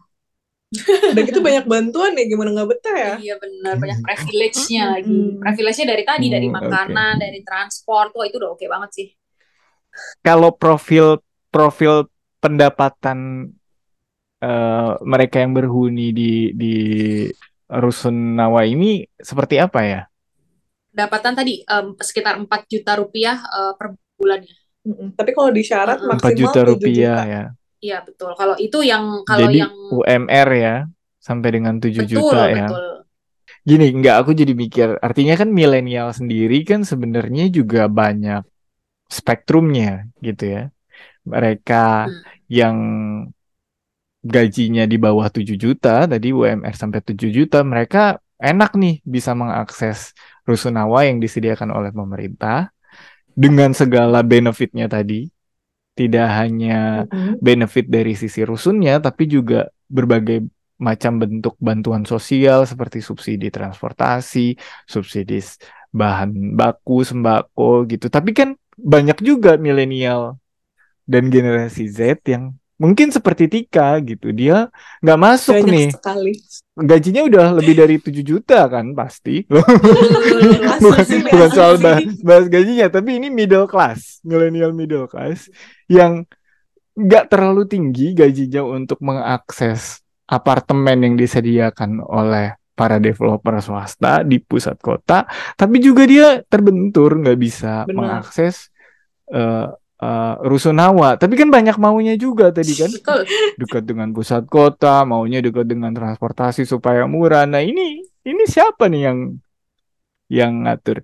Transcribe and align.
Udah 1.12 1.22
gitu 1.24 1.40
banyak 1.40 1.64
bantuan 1.64 2.12
ya, 2.18 2.24
gimana 2.28 2.48
nggak 2.52 2.68
betah 2.72 2.96
ya? 2.96 3.12
Iya 3.24 3.34
benar 3.40 3.74
banyak 3.82 3.98
privilege-nya 4.04 4.82
lagi. 4.94 5.18
Privilege-nya 5.40 5.86
dari 5.92 6.04
tadi 6.04 6.26
dari 6.28 6.48
Hmm, 6.48 6.54
oke. 6.54 6.60
makanan, 6.60 7.12
dari 7.24 7.40
transport, 7.48 8.10
wah 8.16 8.26
itu 8.28 8.36
udah 8.40 8.50
oke 8.52 8.64
banget 8.68 8.90
sih. 8.92 9.06
Kalau 10.22 10.50
profil 10.54 11.18
profil 11.50 12.06
pendapatan 12.38 13.50
eh, 14.42 14.90
mereka 15.02 15.36
yang 15.42 15.52
berhuni 15.56 16.14
di 16.14 16.54
di 16.54 16.72
Rusunawa 17.68 18.64
ini 18.64 19.04
seperti 19.20 19.60
apa 19.60 19.80
ya? 19.84 20.00
Pendapatan 20.92 21.32
tadi 21.38 21.52
em, 21.64 21.86
sekitar 22.08 22.34
4 22.42 22.60
juta 22.72 22.92
rupiah 23.00 23.36
eh, 23.56 23.72
per 23.78 23.86
bulannya. 24.18 24.54
Mm-mm. 24.88 25.08
Tapi 25.18 25.30
kalau 25.36 25.50
di 25.52 25.62
syarat 25.62 25.98
Mm-mm. 26.00 26.08
4 26.18 26.32
maksimal 26.32 26.40
juta 26.40 26.60
7 26.64 26.70
rupiah 26.72 27.18
juta. 27.20 27.22
ya. 27.28 27.42
Iya 27.78 27.96
betul. 28.02 28.30
Kalau 28.34 28.54
itu 28.58 28.78
yang 28.82 29.04
kalau 29.22 29.46
Jadi 29.46 29.58
yang 29.62 29.72
UMR 29.94 30.48
ya 30.56 30.74
sampai 31.22 31.48
dengan 31.56 31.74
7 31.78 31.94
betul 31.94 32.10
juta 32.10 32.40
ya. 32.50 32.66
betul. 32.66 32.86
Gini, 33.68 33.86
nggak 33.92 34.16
aku 34.24 34.30
jadi 34.32 34.52
mikir, 34.56 34.88
artinya 35.04 35.34
kan 35.36 35.48
milenial 35.52 36.08
sendiri 36.16 36.64
kan 36.64 36.80
sebenarnya 36.88 37.52
juga 37.52 37.84
banyak 37.84 38.42
spektrumnya 39.12 40.08
gitu 40.24 40.44
ya. 40.48 40.62
Mereka 41.28 42.08
Hmm. 42.08 42.22
yang 42.48 42.76
gajinya 44.24 44.84
di 44.92 44.96
bawah 44.98 45.28
7 45.30 45.54
juta, 45.54 46.04
tadi 46.10 46.34
UMR 46.34 46.74
sampai 46.74 47.00
7 47.06 47.30
juta, 47.30 47.62
mereka 47.62 48.18
enak 48.42 48.70
nih 48.82 48.94
bisa 49.06 49.32
mengakses 49.34 50.12
Rusunawa 50.48 51.04
yang 51.08 51.20
disediakan 51.20 51.70
oleh 51.76 51.90
pemerintah 51.92 52.72
dengan 53.38 53.70
segala 53.70 54.26
benefitnya 54.26 54.90
tadi. 54.90 55.30
Tidak 55.98 56.28
hanya 56.30 57.10
benefit 57.42 57.90
dari 57.90 58.14
sisi 58.14 58.46
rusunnya, 58.46 59.02
tapi 59.02 59.26
juga 59.26 59.66
berbagai 59.90 60.46
macam 60.78 61.18
bentuk 61.18 61.58
bantuan 61.58 62.06
sosial 62.06 62.62
seperti 62.70 63.02
subsidi 63.02 63.50
transportasi, 63.50 64.54
subsidi 64.86 65.42
bahan 65.90 66.54
baku, 66.54 67.02
sembako 67.02 67.82
gitu. 67.90 68.06
Tapi 68.06 68.30
kan 68.30 68.54
banyak 68.78 69.18
juga 69.26 69.58
milenial 69.58 70.38
dan 71.02 71.34
generasi 71.34 71.90
Z 71.90 72.22
yang 72.30 72.54
mungkin 72.78 73.10
seperti 73.10 73.50
Tika 73.50 73.98
gitu. 74.00 74.30
Dia 74.30 74.70
nggak 75.02 75.18
masuk 75.18 75.58
Banyak 75.60 75.70
nih. 75.74 75.88
sekali. 75.92 76.32
Gajinya 76.78 77.22
udah 77.26 77.46
lebih 77.58 77.74
dari 77.74 77.96
7 77.98 78.22
juta 78.22 78.70
kan 78.70 78.94
pasti. 78.94 79.42
Asli 79.50 80.78
bukan 80.78 81.04
sih, 81.04 81.20
bukan 81.26 81.50
soal 81.50 81.74
bahas, 81.82 82.06
bahas 82.22 82.46
gajinya, 82.46 82.86
tapi 82.86 83.18
ini 83.18 83.28
middle 83.28 83.66
class, 83.66 84.22
millennial 84.22 84.70
middle 84.70 85.10
class 85.10 85.50
yang 85.90 86.22
nggak 86.94 87.30
terlalu 87.30 87.66
tinggi 87.66 88.14
gajinya 88.14 88.62
untuk 88.62 88.98
mengakses 89.02 90.02
apartemen 90.30 91.02
yang 91.02 91.14
disediakan 91.18 92.02
oleh 92.02 92.54
para 92.78 93.02
developer 93.02 93.58
swasta 93.58 94.22
di 94.22 94.38
pusat 94.38 94.78
kota, 94.78 95.26
tapi 95.58 95.82
juga 95.82 96.06
dia 96.06 96.46
terbentur 96.46 97.18
nggak 97.18 97.38
bisa 97.38 97.82
Benar. 97.90 98.22
mengakses 98.22 98.70
eh, 99.34 99.66
eh, 100.02 100.34
Rusunawa. 100.50 101.18
Tapi 101.20 101.34
kan 101.40 101.48
banyak 101.50 101.76
maunya 101.78 102.14
juga 102.18 102.50
tadi 102.54 102.72
kan 102.78 102.90
Betul. 102.90 103.22
dekat 103.60 103.82
dengan 103.86 104.08
pusat 104.16 104.44
kota, 104.46 105.02
maunya 105.08 105.38
dekat 105.42 105.66
dengan 105.66 105.92
transportasi 105.94 106.62
supaya 106.66 107.04
murah. 107.10 107.44
Nah, 107.48 107.62
ini 107.62 108.02
ini 108.26 108.42
siapa 108.46 108.86
nih 108.90 109.02
yang 109.10 109.18
yang 110.28 110.52
ngatur? 110.64 111.00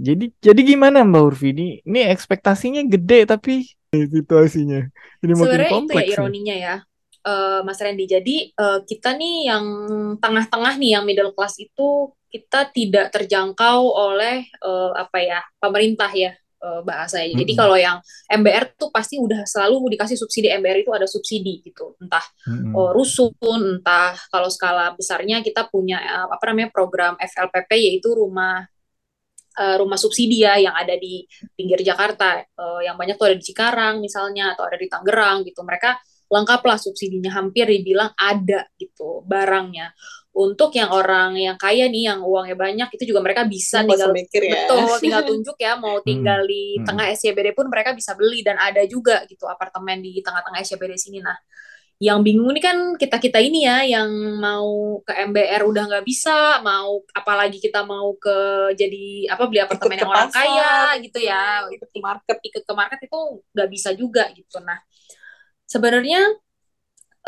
Jadi 0.00 0.24
jadi 0.40 0.60
gimana 0.64 1.04
Mbak 1.06 1.22
Urfi 1.22 1.48
ini? 1.54 1.66
Ini 1.84 2.10
ekspektasinya 2.10 2.82
gede 2.88 3.28
tapi 3.28 3.62
situasinya 3.92 4.80
ini 5.20 5.32
makin 5.36 5.62
Sebenarnya 5.62 5.68
itu 5.68 5.74
ya 5.76 5.76
kompleks 5.76 6.16
nih. 6.16 6.16
ironinya 6.16 6.56
ya, 6.56 6.74
eh, 7.28 7.60
Mas 7.62 7.78
Randy. 7.78 8.04
Jadi 8.08 8.36
eh, 8.56 8.80
kita 8.88 9.14
nih 9.20 9.34
yang 9.52 9.64
tengah-tengah 10.18 10.74
nih, 10.80 10.90
yang 10.98 11.04
middle 11.06 11.32
class 11.36 11.60
itu 11.60 12.10
kita 12.32 12.72
tidak 12.72 13.12
terjangkau 13.12 13.92
oleh 13.92 14.48
eh, 14.48 14.90
apa 14.96 15.18
ya 15.20 15.40
pemerintah 15.60 16.08
ya 16.10 16.32
eh, 16.62 16.80
bahasanya. 16.86 17.34
Jadi 17.34 17.52
Mm-mm. 17.52 17.60
kalau 17.60 17.76
yang 17.76 17.98
MBR 18.30 18.78
tuh 18.78 18.94
pasti 18.94 19.18
udah 19.18 19.42
selalu 19.42 19.98
dikasih 19.98 20.16
subsidi 20.16 20.48
MBR 20.54 20.86
itu 20.86 20.92
ada 20.94 21.10
subsidi 21.10 21.60
gitu, 21.66 21.98
entah 21.98 22.22
Mm-mm. 22.46 22.72
oh, 22.72 22.90
rusun, 22.94 23.34
entah 23.42 24.14
kalau 24.30 24.46
skala 24.46 24.94
besarnya 24.94 25.42
kita 25.42 25.66
punya 25.68 25.98
eh, 26.00 26.26
apa 26.30 26.44
namanya 26.48 26.70
program 26.70 27.18
FLPP 27.18 27.70
yaitu 27.76 28.14
rumah 28.14 28.64
rumah 29.52 30.00
subsidi 30.00 30.48
ya 30.48 30.56
yang 30.56 30.72
ada 30.72 30.96
di 30.96 31.28
pinggir 31.52 31.84
Jakarta, 31.84 32.40
yang 32.88 32.96
banyak 32.96 33.20
tuh 33.20 33.28
ada 33.28 33.36
di 33.36 33.44
Cikarang 33.44 34.00
misalnya 34.00 34.56
atau 34.56 34.64
ada 34.64 34.80
di 34.80 34.88
Tangerang 34.88 35.44
gitu. 35.44 35.60
Mereka 35.60 35.92
lengkap 36.32 36.60
lah 36.64 36.80
subsidinya 36.80 37.28
hampir 37.36 37.68
dibilang 37.68 38.16
ada 38.16 38.64
gitu 38.80 39.20
barangnya 39.28 39.92
untuk 40.32 40.72
yang 40.72 40.88
orang 40.90 41.36
yang 41.36 41.56
kaya 41.60 41.92
nih 41.92 42.08
yang 42.08 42.20
uangnya 42.24 42.56
banyak 42.56 42.88
itu 42.96 43.04
juga 43.12 43.20
mereka 43.20 43.44
bisa 43.44 43.84
Nggak 43.84 43.92
usah 44.00 44.08
tinggal 44.08 44.10
mikir 44.16 44.42
ya. 44.42 44.52
betul 44.64 44.80
tinggal 45.04 45.22
tunjuk 45.28 45.56
ya 45.60 45.72
mau 45.76 45.96
tinggal 46.00 46.40
di 46.48 46.62
Hmm. 46.80 46.86
tengah 46.88 47.06
SCBD 47.12 47.48
pun 47.52 47.68
mereka 47.68 47.92
bisa 47.92 48.16
beli 48.16 48.40
dan 48.40 48.56
ada 48.56 48.80
juga 48.88 49.22
gitu 49.28 49.44
apartemen 49.44 50.00
di 50.00 50.24
tengah-tengah 50.24 50.58
SCBD 50.64 50.96
sini 50.96 51.20
nah 51.20 51.36
yang 52.02 52.18
bingung 52.26 52.50
ini 52.50 52.58
kan 52.58 52.98
kita 52.98 53.22
kita 53.22 53.38
ini 53.38 53.62
ya 53.62 53.86
yang 53.86 54.10
mau 54.42 54.98
ke 55.06 55.14
MBR 55.22 55.62
udah 55.62 55.84
nggak 55.86 56.04
bisa 56.04 56.58
mau 56.58 56.98
apalagi 57.14 57.62
kita 57.62 57.86
mau 57.86 58.10
ke 58.18 58.34
jadi 58.74 59.30
apa 59.30 59.46
beli 59.46 59.62
apartemen 59.62 59.94
Ikut 59.94 60.02
yang 60.02 60.10
orang 60.10 60.26
pasar, 60.26 60.42
kaya 60.42 60.72
gitu 60.98 61.18
ya 61.22 61.62
ikut 61.70 61.88
ke 61.94 62.00
market. 62.02 62.36
ikut 62.42 62.62
ke 62.66 62.72
market 62.74 62.98
itu 63.06 63.18
nggak 63.54 63.68
bisa 63.70 63.90
juga 63.94 64.26
gitu 64.34 64.58
nah 64.66 64.82
sebenarnya 65.64 66.20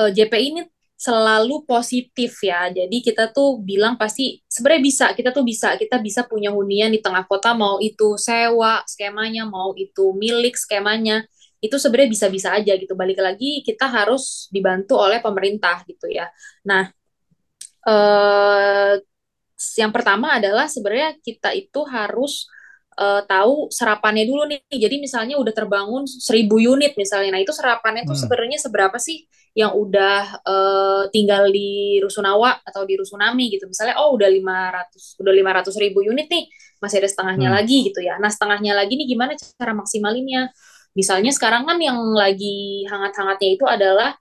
eh, 0.01 0.11
JP 0.11 0.33
ini 0.37 0.61
selalu 1.05 1.69
positif 1.69 2.41
ya. 2.41 2.73
Jadi 2.73 3.05
kita 3.05 3.29
tuh 3.37 3.61
bilang 3.61 4.01
pasti 4.01 4.41
sebenarnya 4.49 4.83
bisa, 4.89 5.07
kita 5.13 5.31
tuh 5.37 5.45
bisa, 5.45 5.77
kita 5.77 6.01
bisa 6.01 6.25
punya 6.25 6.49
hunian 6.49 6.89
di 6.89 7.01
tengah 7.05 7.29
kota 7.29 7.53
mau 7.53 7.77
itu 7.77 8.17
sewa 8.17 8.81
skemanya, 8.89 9.45
mau 9.45 9.77
itu 9.77 10.17
milik 10.17 10.57
skemanya. 10.57 11.21
Itu 11.61 11.77
sebenarnya 11.77 12.11
bisa-bisa 12.13 12.49
aja 12.57 12.73
gitu. 12.81 12.97
Balik 12.97 13.21
lagi 13.21 13.61
kita 13.61 13.85
harus 13.89 14.49
dibantu 14.49 14.97
oleh 14.97 15.21
pemerintah 15.21 15.85
gitu 15.85 16.09
ya. 16.09 16.25
Nah, 16.65 16.89
eh 17.85 18.97
yang 19.79 19.93
pertama 19.95 20.37
adalah 20.41 20.67
sebenarnya 20.67 21.17
kita 21.23 21.55
itu 21.57 21.81
harus 21.89 22.49
eh, 22.99 23.23
tahu 23.27 23.69
serapannya 23.71 24.25
dulu 24.29 24.43
nih. 24.51 24.61
Jadi 24.71 24.97
misalnya 25.03 25.35
udah 25.41 25.53
terbangun 25.55 26.05
1000 26.07 26.57
unit 26.63 26.95
misalnya. 26.99 27.35
Nah, 27.37 27.43
itu 27.43 27.53
serapannya 27.55 28.03
tuh 28.07 28.15
Hmm. 28.17 28.23
sebenarnya 28.27 28.59
seberapa 28.63 28.97
sih 29.01 29.27
yang 29.55 29.73
udah 29.75 30.43
eh, 30.47 31.03
tinggal 31.15 31.47
di 31.51 31.99
Rusunawa 32.03 32.59
atau 32.67 32.83
di 32.87 32.95
Rusunami 32.99 33.51
gitu. 33.55 33.67
Misalnya 33.71 33.99
oh 34.03 34.15
udah 34.19 34.29
500 34.31 35.15
udah 35.23 35.33
500 35.35 35.75
ribu 35.79 36.03
unit 36.03 36.27
nih, 36.31 36.47
masih 36.83 36.99
ada 37.03 37.09
setengahnya 37.11 37.49
Hmm. 37.51 37.57
lagi 37.63 37.77
gitu 37.91 38.01
ya. 38.03 38.19
Nah, 38.23 38.31
setengahnya 38.31 38.73
lagi 38.79 38.95
nih 38.99 39.07
gimana 39.11 39.33
cara 39.39 39.73
maksimalinnya? 39.75 40.51
Misalnya 40.95 41.31
sekarang 41.35 41.67
kan 41.67 41.79
yang 41.83 41.99
lagi 42.15 42.87
hangat-hangatnya 42.87 43.49
itu 43.59 43.65
adalah 43.67 44.15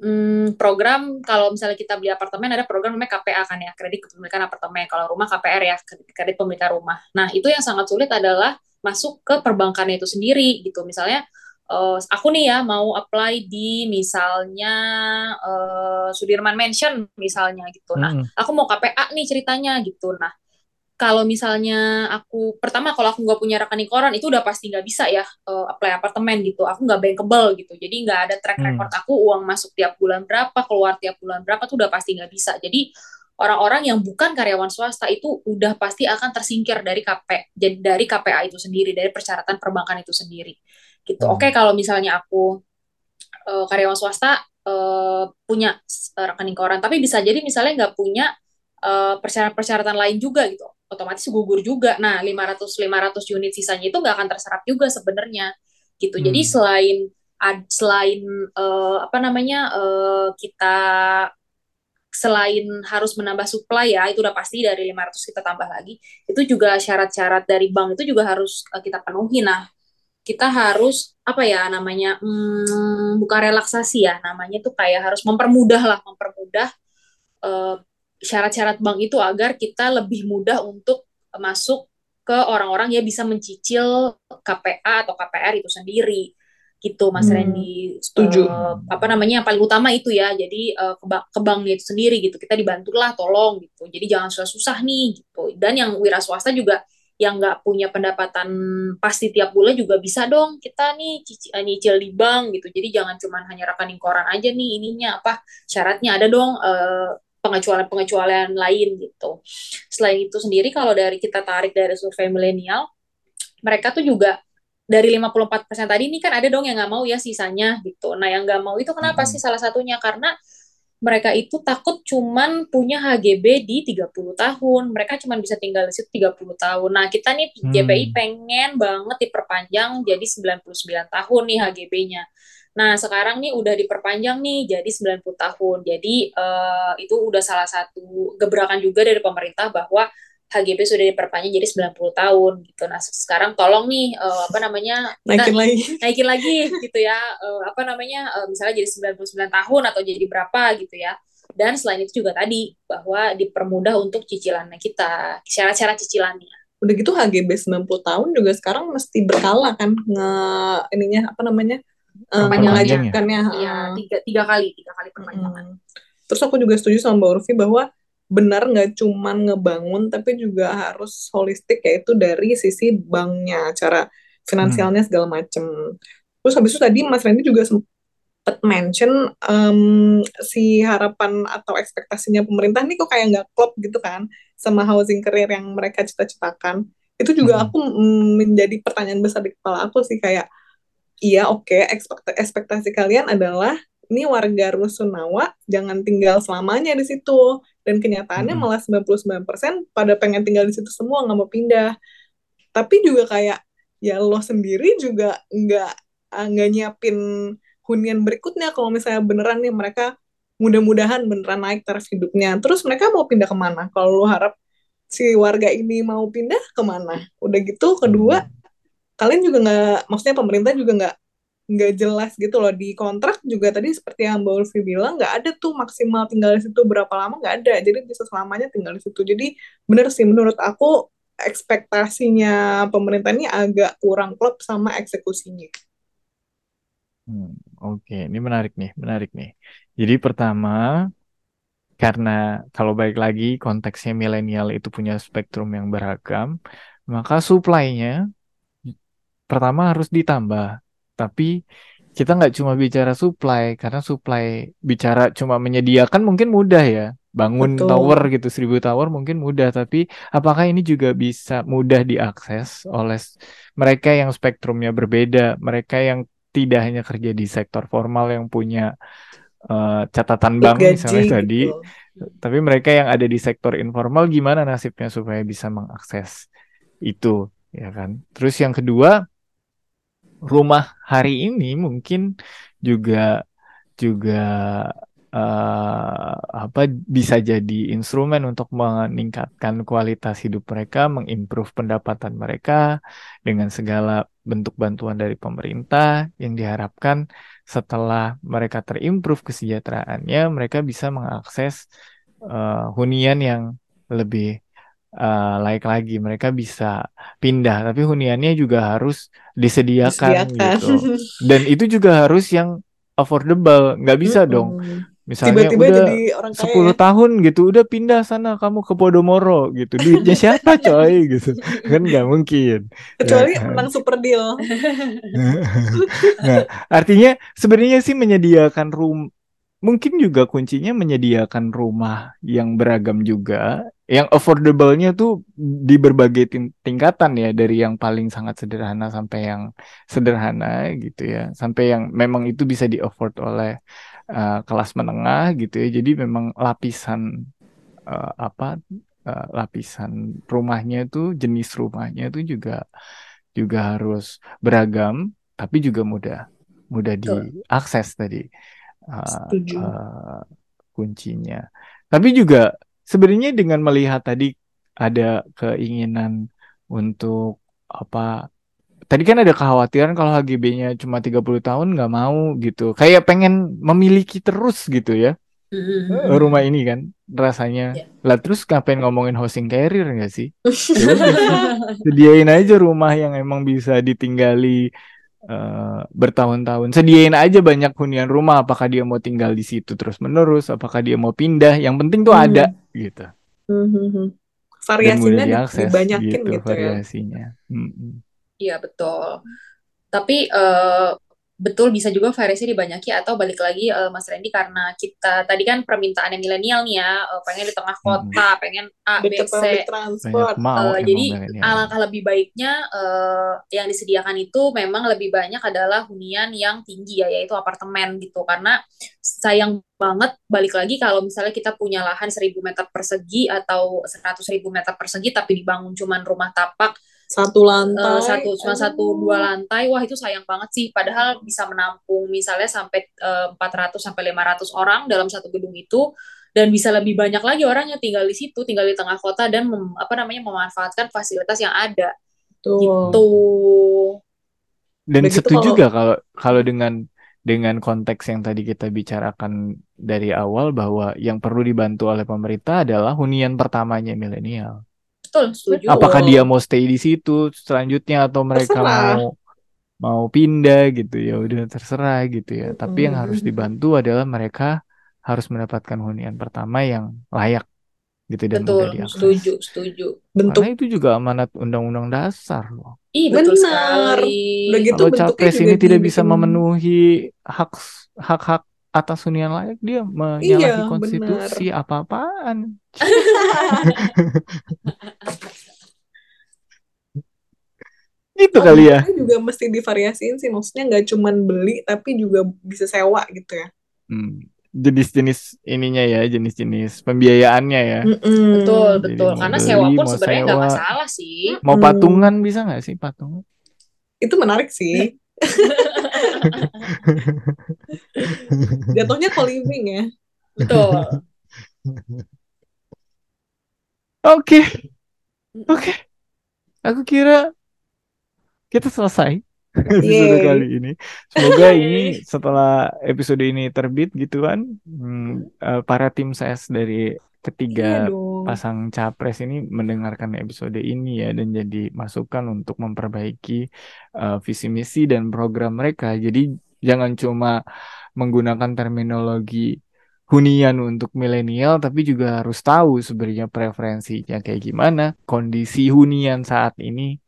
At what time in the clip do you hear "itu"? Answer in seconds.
7.30-7.46, 10.00-10.08, 24.12-24.28, 35.08-35.40, 38.44-38.60, 40.04-40.12, 53.90-53.96, 64.10-64.18, 66.26-66.40, 67.98-68.10, 79.02-79.16, 85.60-85.70, 89.92-90.08, 91.76-91.84, 110.28-110.36, 118.74-118.90, 121.32-121.62, 137.02-137.14, 152.02-152.22, 176.70-176.80, 187.18-187.34, 244.76-244.88, 277.00-277.48, 311.66-311.84, 342.50-342.66, 414.40-414.72, 430.02-430.18, 435.78-436.10, 470.74-470.84, 504.18-504.34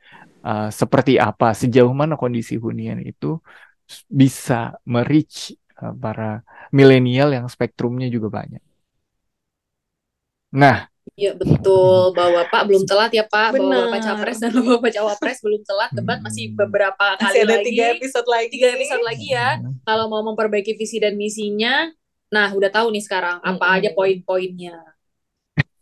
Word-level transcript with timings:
uh, 0.46 0.70
seperti 0.70 1.18
apa, 1.18 1.50
sejauh 1.50 1.90
mana 1.90 2.14
kondisi 2.14 2.54
hunian 2.54 3.02
itu 3.02 3.42
bisa 4.06 4.78
merich 4.86 5.58
uh, 5.82 5.90
para 5.90 6.46
milenial 6.70 7.34
yang 7.34 7.50
spektrumnya 7.50 8.06
juga 8.06 8.30
banyak. 8.38 8.62
Nah, 10.52 10.92
Iya 11.12 11.36
betul, 11.36 12.16
bahwa 12.16 12.40
Bapak 12.46 12.72
belum 12.72 12.88
telat 12.88 13.12
ya 13.12 13.26
Pak, 13.28 13.52
bahwa 13.52 13.84
Bapak 13.84 14.00
Benar. 14.00 14.06
Capres 14.16 14.38
dan 14.40 14.50
Bapak 14.56 14.90
Cawapres 14.96 15.38
belum 15.44 15.60
telat, 15.60 15.90
debat 15.92 16.18
masih 16.24 16.56
beberapa 16.56 17.04
kali 17.20 17.20
Masih 17.20 17.40
ada 17.44 17.56
lagi, 17.60 17.66
tiga 17.68 17.84
episode 17.92 18.28
lagi. 18.32 18.48
tiga 18.48 18.68
episode 18.72 19.04
lagi 19.04 19.26
ya. 19.28 19.48
Kalau 19.84 20.08
mau 20.08 20.24
memperbaiki 20.24 20.72
visi 20.72 20.96
dan 21.04 21.20
misinya, 21.20 21.92
nah 22.32 22.48
udah 22.56 22.70
tahu 22.72 22.88
nih 22.96 23.04
sekarang 23.04 23.44
apa 23.44 23.64
aja 23.76 23.92
poin-poinnya. 23.92 24.78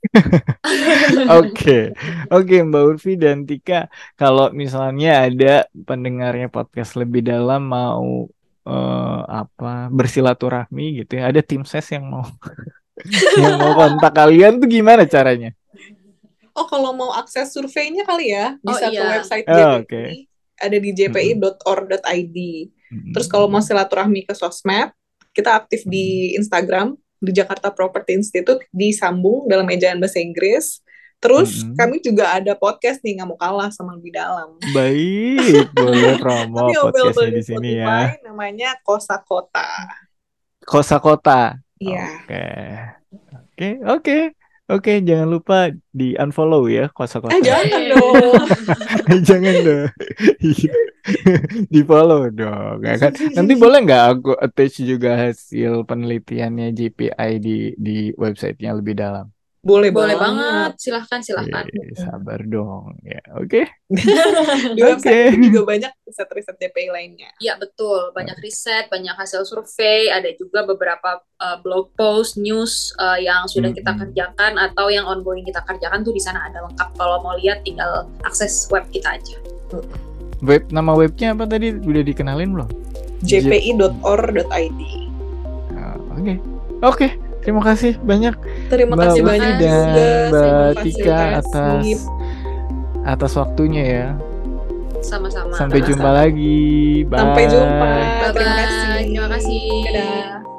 Oke, 1.38 1.92
oke 2.32 2.56
Mbak 2.66 2.82
Urfi 2.82 3.14
dan 3.20 3.44
Tika, 3.46 3.86
kalau 4.16 4.50
misalnya 4.50 5.28
ada 5.28 5.68
pendengarnya 5.86 6.48
podcast 6.50 6.96
lebih 6.98 7.20
dalam 7.22 7.68
mau 7.68 8.26
eh, 8.66 9.20
apa 9.28 9.92
bersilaturahmi 9.92 11.04
gitu 11.04 11.20
ya, 11.20 11.30
ada 11.30 11.44
tim 11.44 11.62
ses 11.68 11.86
yang 11.94 12.08
mau 12.08 12.24
yang 13.42 13.56
mau 13.56 13.72
kontak 13.74 14.12
kalian 14.12 14.58
tuh 14.58 14.66
gimana 14.66 15.04
caranya? 15.04 15.50
Oh, 16.50 16.66
kalau 16.66 16.92
mau 16.92 17.14
akses 17.14 17.50
surveinya 17.50 18.02
kali 18.02 18.34
ya, 18.34 18.58
Oh, 18.60 18.74
bisa 18.74 18.86
ke 18.86 18.94
iya. 18.94 19.06
website 19.16 19.46
Oh, 19.46 19.54
JPI. 19.54 19.76
oke. 19.80 20.02
Ada 20.60 20.76
di 20.76 20.90
jpi.or.id. 20.92 22.38
Mm-mm. 22.90 23.12
Terus 23.14 23.26
kalau 23.26 23.46
mau 23.46 23.62
silaturahmi 23.62 24.26
ke 24.26 24.34
sosmed, 24.34 24.90
kita 25.30 25.54
aktif 25.54 25.86
di 25.86 26.34
Instagram 26.34 26.98
di 27.16 27.30
Jakarta 27.30 27.70
Property 27.70 28.18
Institute 28.18 28.66
disambung 28.68 29.46
dalam 29.46 29.64
ejaan 29.70 29.96
bahasa 29.96 30.18
Inggris. 30.18 30.82
Terus 31.16 31.62
Mm-mm. 31.62 31.76
kami 31.76 31.96
juga 32.00 32.32
ada 32.32 32.52
podcast 32.52 33.00
nih 33.00 33.20
nggak 33.20 33.28
mau 33.28 33.36
kalah 33.36 33.70
sama 33.70 33.94
lebih 33.94 34.12
dalam. 34.12 34.56
Baik, 34.72 35.70
boleh 35.76 36.16
promo 36.18 36.66
podcastnya 36.66 37.30
di 37.30 37.42
sini 37.44 37.70
ya. 37.78 38.16
namanya 38.24 38.74
Kosa 38.82 39.20
Kota. 39.20 39.68
Kosa 40.60 40.96
Kota. 40.98 41.56
Iya. 41.80 42.04
Oke, 42.28 42.44
oke, 43.56 43.68
oke, 43.88 44.16
oke. 44.68 44.92
Jangan 45.00 45.28
lupa 45.32 45.72
di 45.88 46.12
unfollow 46.20 46.68
ya 46.68 46.92
Kosa 46.92 47.24
Kota. 47.24 47.32
Eh 47.32 47.40
jangan 47.40 47.82
dong. 47.88 48.36
Jangan 49.28 49.54
dong. 49.64 49.88
Di 51.72 51.80
follow 51.88 52.28
dong. 52.28 52.84
ya 52.84 52.94
kan? 53.00 53.16
Nanti 53.32 53.52
boleh 53.64 53.78
nggak 53.88 54.04
aku 54.12 54.36
attach 54.36 54.84
juga 54.84 55.16
hasil 55.16 55.88
penelitiannya 55.88 56.76
JPI 56.76 57.30
di 57.40 57.72
di 57.80 58.12
websitenya 58.12 58.76
lebih 58.76 58.94
dalam? 59.00 59.32
Boleh, 59.60 59.92
Boleh 59.92 60.16
banget. 60.16 60.40
banget, 60.40 60.72
silahkan 60.80 61.20
silahkan. 61.20 61.68
Eh, 61.68 61.92
sabar 61.92 62.40
dong. 62.48 62.96
Ya, 63.04 63.20
oke. 63.36 63.68
Di 64.76 64.80
website 64.80 65.36
Oke. 65.36 65.36
ini 65.36 65.52
juga 65.52 65.68
banyak 65.76 65.92
riset-riset 66.08 66.56
JPI 66.56 66.88
lainnya. 66.88 67.28
Iya 67.44 67.60
betul, 67.60 68.08
banyak 68.16 68.40
riset, 68.40 68.88
banyak 68.88 69.12
hasil 69.12 69.44
survei, 69.44 70.08
ada 70.08 70.32
juga 70.32 70.64
beberapa 70.64 71.20
uh, 71.44 71.60
blog 71.60 71.92
post, 71.92 72.40
news 72.40 72.96
uh, 72.96 73.20
yang 73.20 73.44
sudah 73.52 73.68
kita 73.76 73.92
Mm-mm. 73.92 74.00
kerjakan 74.08 74.56
atau 74.56 74.88
yang 74.88 75.04
ongoing 75.04 75.44
kita 75.44 75.60
kerjakan 75.68 76.08
tuh 76.08 76.16
di 76.16 76.24
sana 76.24 76.48
ada 76.48 76.64
lengkap. 76.64 76.96
Kalau 76.96 77.20
mau 77.20 77.36
lihat 77.36 77.60
tinggal 77.60 78.08
akses 78.24 78.64
web 78.72 78.88
kita 78.88 79.12
aja. 79.20 79.36
Web 80.40 80.72
nama 80.72 80.96
webnya 80.96 81.36
apa 81.36 81.44
tadi? 81.44 81.68
Udah 81.76 82.00
dikenalin 82.00 82.56
belum? 82.56 82.68
jpi.or.id. 83.28 84.80
Ah, 85.76 85.96
Oke. 86.16 86.34
Oke. 86.80 87.08
Terima 87.40 87.62
kasih 87.64 87.96
banyak 88.04 88.34
Terima 88.68 88.92
Mbak 88.94 89.06
kasih 89.08 89.22
Ufi 89.24 89.30
banyak 89.32 89.52
dan 89.56 89.72
juga 89.72 90.06
Mbak 90.28 90.70
Tika 90.84 91.16
Fasilitas 91.16 91.40
atas 91.40 91.84
atas 93.00 93.32
waktunya 93.36 93.82
ya. 93.84 94.06
Sama-sama. 95.00 95.56
Sampai 95.56 95.80
Sama-sama. 95.80 95.88
jumpa 95.96 96.10
lagi. 96.12 96.68
Bye. 97.08 97.18
Sampai 97.24 97.44
jumpa. 97.48 97.88
Bye-bye. 97.88 98.32
Terima 98.36 98.54
kasih. 98.60 99.04
Terima 99.08 99.28
kasih. 99.32 99.62
Dadah. 99.88 100.49